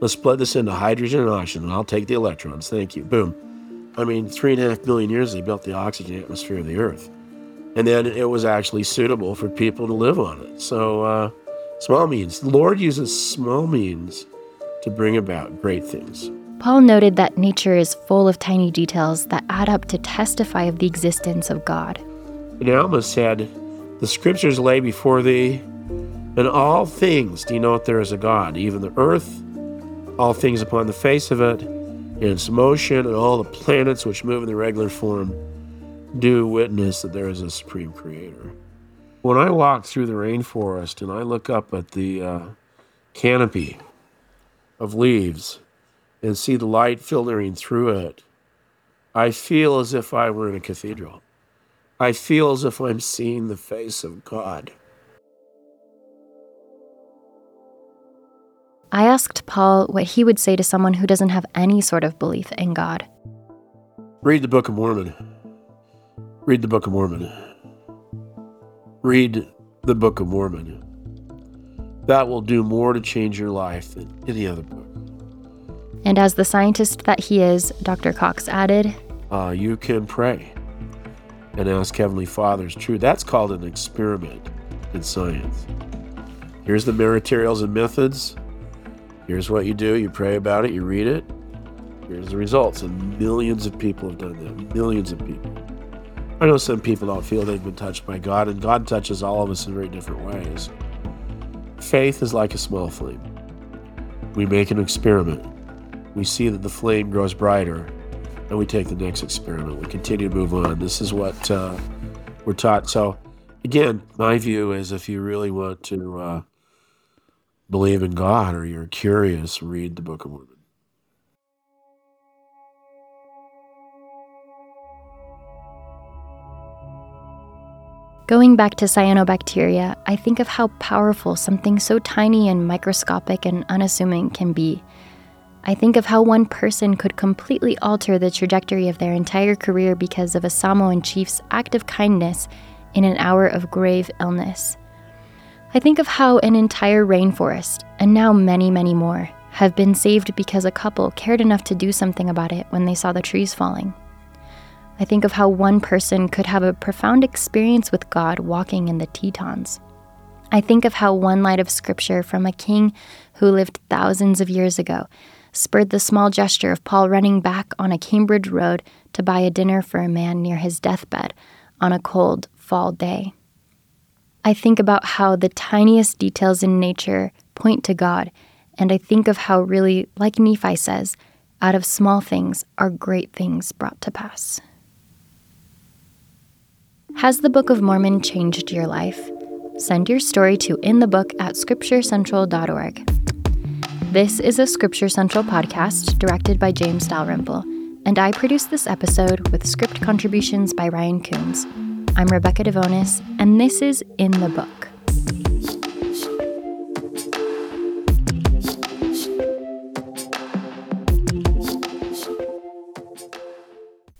Let's 0.00 0.12
split 0.12 0.38
this 0.38 0.54
into 0.54 0.72
hydrogen 0.72 1.20
and 1.20 1.30
oxygen, 1.30 1.64
and 1.64 1.72
I'll 1.72 1.82
take 1.82 2.08
the 2.08 2.14
electrons. 2.14 2.68
Thank 2.68 2.94
you. 2.94 3.04
Boom. 3.04 3.53
I 3.96 4.04
mean, 4.04 4.28
three 4.28 4.52
and 4.54 4.62
a 4.62 4.70
half 4.70 4.82
billion 4.82 5.10
years 5.10 5.32
they 5.32 5.40
built 5.40 5.62
the 5.62 5.72
oxygen 5.72 6.18
atmosphere 6.20 6.58
of 6.58 6.66
the 6.66 6.78
Earth. 6.78 7.10
And 7.76 7.86
then 7.86 8.06
it 8.06 8.28
was 8.28 8.44
actually 8.44 8.82
suitable 8.82 9.34
for 9.34 9.48
people 9.48 9.86
to 9.86 9.92
live 9.92 10.18
on 10.18 10.40
it. 10.40 10.60
So, 10.60 11.02
uh, 11.02 11.30
small 11.80 12.06
means. 12.06 12.40
The 12.40 12.50
Lord 12.50 12.80
uses 12.80 13.30
small 13.30 13.66
means 13.66 14.26
to 14.82 14.90
bring 14.90 15.16
about 15.16 15.60
great 15.60 15.84
things. 15.84 16.30
Paul 16.60 16.80
noted 16.80 17.16
that 17.16 17.36
nature 17.36 17.76
is 17.76 17.94
full 17.94 18.28
of 18.28 18.38
tiny 18.38 18.70
details 18.70 19.26
that 19.26 19.44
add 19.48 19.68
up 19.68 19.86
to 19.86 19.98
testify 19.98 20.64
of 20.64 20.78
the 20.78 20.86
existence 20.86 21.50
of 21.50 21.64
God. 21.64 21.98
And 22.60 22.68
Alma 22.68 23.02
said, 23.02 23.48
The 24.00 24.06
scriptures 24.06 24.58
lay 24.58 24.80
before 24.80 25.22
thee, 25.22 25.56
and 26.36 26.48
all 26.48 26.86
things 26.86 27.44
denote 27.44 27.84
there 27.84 28.00
is 28.00 28.12
a 28.12 28.16
God, 28.16 28.56
even 28.56 28.80
the 28.80 28.92
earth, 28.96 29.42
all 30.18 30.32
things 30.32 30.62
upon 30.62 30.86
the 30.86 30.92
face 30.92 31.30
of 31.30 31.40
it, 31.40 31.62
its 32.24 32.48
motion, 32.48 33.06
and 33.06 33.14
all 33.14 33.42
the 33.42 33.50
planets 33.50 34.06
which 34.06 34.24
move 34.24 34.42
in 34.42 34.48
the 34.48 34.56
regular 34.56 34.88
form 34.88 35.34
do 36.18 36.46
witness 36.46 37.02
that 37.02 37.12
there 37.12 37.28
is 37.28 37.42
a 37.42 37.50
supreme 37.50 37.92
creator. 37.92 38.52
When 39.22 39.38
I 39.38 39.50
walk 39.50 39.84
through 39.84 40.06
the 40.06 40.12
rainforest 40.12 41.02
and 41.02 41.10
I 41.10 41.22
look 41.22 41.48
up 41.48 41.72
at 41.72 41.92
the 41.92 42.22
uh, 42.22 42.40
canopy 43.14 43.78
of 44.78 44.94
leaves 44.94 45.60
and 46.22 46.36
see 46.36 46.56
the 46.56 46.66
light 46.66 47.00
filtering 47.00 47.54
through 47.54 47.98
it, 47.98 48.22
I 49.14 49.30
feel 49.30 49.78
as 49.78 49.94
if 49.94 50.12
I 50.12 50.30
were 50.30 50.48
in 50.48 50.56
a 50.56 50.60
cathedral. 50.60 51.22
I 51.98 52.12
feel 52.12 52.50
as 52.50 52.64
if 52.64 52.80
I'm 52.80 53.00
seeing 53.00 53.48
the 53.48 53.56
face 53.56 54.04
of 54.04 54.24
God. 54.24 54.72
I 58.94 59.06
asked 59.06 59.44
Paul 59.44 59.88
what 59.88 60.04
he 60.04 60.22
would 60.22 60.38
say 60.38 60.54
to 60.54 60.62
someone 60.62 60.94
who 60.94 61.06
doesn't 61.08 61.30
have 61.30 61.44
any 61.52 61.80
sort 61.80 62.04
of 62.04 62.16
belief 62.16 62.52
in 62.52 62.74
God. 62.74 63.04
Read 64.22 64.42
the 64.42 64.46
Book 64.46 64.68
of 64.68 64.76
Mormon. 64.76 65.12
Read 66.42 66.62
the 66.62 66.68
Book 66.68 66.86
of 66.86 66.92
Mormon. 66.92 67.28
Read 69.02 69.48
the 69.82 69.96
Book 69.96 70.20
of 70.20 70.28
Mormon. 70.28 70.80
That 72.06 72.28
will 72.28 72.40
do 72.40 72.62
more 72.62 72.92
to 72.92 73.00
change 73.00 73.36
your 73.36 73.50
life 73.50 73.94
than 73.94 74.16
any 74.28 74.46
other 74.46 74.62
book. 74.62 74.86
And 76.04 76.16
as 76.16 76.34
the 76.34 76.44
scientist 76.44 77.02
that 77.02 77.18
he 77.18 77.42
is, 77.42 77.70
Dr. 77.82 78.12
Cox 78.12 78.48
added, 78.48 78.94
uh, 79.32 79.52
You 79.56 79.76
can 79.76 80.06
pray 80.06 80.52
and 81.54 81.68
ask 81.68 81.96
Heavenly 81.96 82.26
Father's 82.26 82.76
true. 82.76 82.98
That's 82.98 83.24
called 83.24 83.50
an 83.50 83.64
experiment 83.64 84.50
in 84.92 85.02
science. 85.02 85.66
Here's 86.62 86.84
the 86.84 86.92
materials 86.92 87.62
and 87.62 87.74
methods. 87.74 88.36
Here's 89.26 89.50
what 89.50 89.64
you 89.66 89.74
do. 89.74 89.94
You 89.94 90.10
pray 90.10 90.36
about 90.36 90.64
it, 90.64 90.72
you 90.72 90.84
read 90.84 91.06
it. 91.06 91.24
Here's 92.08 92.28
the 92.28 92.36
results. 92.36 92.82
And 92.82 93.18
millions 93.18 93.66
of 93.66 93.78
people 93.78 94.10
have 94.10 94.18
done 94.18 94.44
that. 94.44 94.74
Millions 94.74 95.12
of 95.12 95.18
people. 95.24 95.52
I 96.40 96.46
know 96.46 96.56
some 96.58 96.80
people 96.80 97.06
don't 97.06 97.24
feel 97.24 97.42
they've 97.42 97.62
been 97.62 97.76
touched 97.76 98.04
by 98.04 98.18
God, 98.18 98.48
and 98.48 98.60
God 98.60 98.86
touches 98.86 99.22
all 99.22 99.42
of 99.42 99.50
us 99.50 99.66
in 99.66 99.74
very 99.74 99.88
different 99.88 100.24
ways. 100.24 100.68
Faith 101.80 102.22
is 102.22 102.34
like 102.34 102.54
a 102.54 102.58
small 102.58 102.90
flame. 102.90 103.22
We 104.34 104.44
make 104.44 104.70
an 104.70 104.80
experiment. 104.80 105.46
We 106.14 106.24
see 106.24 106.48
that 106.48 106.62
the 106.62 106.68
flame 106.68 107.08
grows 107.08 107.34
brighter, 107.34 107.86
and 108.50 108.58
we 108.58 108.66
take 108.66 108.88
the 108.88 108.94
next 108.94 109.22
experiment. 109.22 109.80
We 109.80 109.86
continue 109.86 110.28
to 110.28 110.34
move 110.34 110.52
on. 110.52 110.78
This 110.78 111.00
is 111.00 111.12
what 111.12 111.50
uh, 111.50 111.78
we're 112.44 112.52
taught. 112.52 112.90
So, 112.90 113.16
again, 113.64 114.02
my 114.18 114.36
view 114.38 114.72
is 114.72 114.92
if 114.92 115.08
you 115.08 115.20
really 115.20 115.50
want 115.50 115.82
to 115.84 116.20
uh, 116.20 116.42
believe 117.74 118.04
in 118.04 118.12
God 118.12 118.54
or 118.54 118.64
you're 118.64 118.86
curious, 118.86 119.60
read 119.60 119.96
the 119.96 120.02
Book 120.02 120.24
of 120.24 120.30
Mormon. 120.30 120.46
Going 128.28 128.54
back 128.54 128.76
to 128.76 128.84
cyanobacteria, 128.84 129.96
I 130.06 130.14
think 130.14 130.38
of 130.38 130.46
how 130.46 130.68
powerful 130.78 131.34
something 131.34 131.80
so 131.80 131.98
tiny 131.98 132.48
and 132.48 132.64
microscopic 132.64 133.44
and 133.44 133.64
unassuming 133.68 134.30
can 134.30 134.52
be. 134.52 134.80
I 135.64 135.74
think 135.74 135.96
of 135.96 136.06
how 136.06 136.22
one 136.22 136.46
person 136.46 136.96
could 136.96 137.16
completely 137.16 137.76
alter 137.78 138.20
the 138.20 138.30
trajectory 138.30 138.88
of 138.88 138.98
their 138.98 139.12
entire 139.12 139.56
career 139.56 139.96
because 139.96 140.36
of 140.36 140.44
a 140.44 140.48
Samoan 140.48 141.02
chief's 141.02 141.42
act 141.50 141.74
of 141.74 141.88
kindness 141.88 142.46
in 142.94 143.02
an 143.02 143.16
hour 143.16 143.48
of 143.48 143.68
grave 143.72 144.12
illness. 144.20 144.76
I 145.76 145.80
think 145.80 145.98
of 145.98 146.06
how 146.06 146.38
an 146.38 146.54
entire 146.54 147.04
rainforest, 147.04 147.82
and 147.98 148.14
now 148.14 148.32
many, 148.32 148.70
many 148.70 148.94
more, 148.94 149.28
have 149.50 149.74
been 149.74 149.92
saved 149.92 150.36
because 150.36 150.64
a 150.64 150.70
couple 150.70 151.10
cared 151.10 151.40
enough 151.40 151.64
to 151.64 151.74
do 151.74 151.90
something 151.90 152.30
about 152.30 152.52
it 152.52 152.64
when 152.70 152.84
they 152.84 152.94
saw 152.94 153.12
the 153.12 153.20
trees 153.20 153.54
falling. 153.54 153.92
I 155.00 155.04
think 155.04 155.24
of 155.24 155.32
how 155.32 155.48
one 155.48 155.80
person 155.80 156.28
could 156.28 156.46
have 156.46 156.62
a 156.62 156.74
profound 156.74 157.24
experience 157.24 157.90
with 157.90 158.08
God 158.08 158.38
walking 158.38 158.86
in 158.86 158.98
the 158.98 159.08
Tetons. 159.08 159.80
I 160.52 160.60
think 160.60 160.84
of 160.84 160.94
how 160.94 161.12
one 161.12 161.42
line 161.42 161.58
of 161.58 161.68
scripture 161.68 162.22
from 162.22 162.46
a 162.46 162.52
king 162.52 162.92
who 163.34 163.50
lived 163.50 163.80
thousands 163.90 164.40
of 164.40 164.48
years 164.48 164.78
ago 164.78 165.08
spurred 165.50 165.90
the 165.90 165.98
small 165.98 166.30
gesture 166.30 166.70
of 166.70 166.84
Paul 166.84 167.08
running 167.08 167.40
back 167.40 167.72
on 167.80 167.90
a 167.90 167.98
Cambridge 167.98 168.46
road 168.46 168.84
to 169.12 169.24
buy 169.24 169.40
a 169.40 169.50
dinner 169.50 169.82
for 169.82 169.98
a 169.98 170.08
man 170.08 170.40
near 170.40 170.56
his 170.56 170.78
deathbed 170.78 171.34
on 171.80 171.92
a 171.92 171.98
cold 171.98 172.46
fall 172.54 172.92
day. 172.92 173.32
I 174.46 174.52
think 174.52 174.78
about 174.78 175.04
how 175.04 175.36
the 175.36 175.48
tiniest 175.48 176.18
details 176.18 176.62
in 176.62 176.78
nature 176.78 177.32
point 177.54 177.82
to 177.84 177.94
God, 177.94 178.30
and 178.76 178.92
I 178.92 178.98
think 178.98 179.26
of 179.26 179.38
how, 179.38 179.62
really, 179.62 180.06
like 180.18 180.38
Nephi 180.38 180.76
says, 180.76 181.16
out 181.62 181.74
of 181.74 181.84
small 181.84 182.20
things 182.20 182.64
are 182.76 182.90
great 182.90 183.32
things 183.32 183.72
brought 183.72 183.98
to 184.02 184.10
pass. 184.10 184.60
Has 187.16 187.38
the 187.38 187.48
Book 187.48 187.70
of 187.70 187.80
Mormon 187.80 188.20
changed 188.20 188.70
your 188.70 188.86
life? 188.86 189.30
Send 189.78 190.10
your 190.10 190.20
story 190.20 190.58
to 190.58 190.76
inthebook 190.78 191.32
at 191.40 191.54
scripturecentral.org. 191.54 193.06
This 194.12 194.40
is 194.40 194.58
a 194.58 194.66
Scripture 194.66 195.08
Central 195.08 195.42
podcast 195.42 196.18
directed 196.18 196.58
by 196.58 196.70
James 196.70 197.08
Dalrymple, 197.08 197.62
and 198.04 198.18
I 198.18 198.30
produced 198.32 198.70
this 198.70 198.86
episode 198.86 199.48
with 199.48 199.66
script 199.66 200.02
contributions 200.02 200.74
by 200.74 200.88
Ryan 200.88 201.22
Coons. 201.22 201.66
I'm 202.16 202.28
Rebecca 202.28 202.62
Devonis, 202.62 203.20
and 203.40 203.60
this 203.60 203.82
is 203.82 204.04
In 204.18 204.30
the 204.30 204.48
Book. 204.48 204.83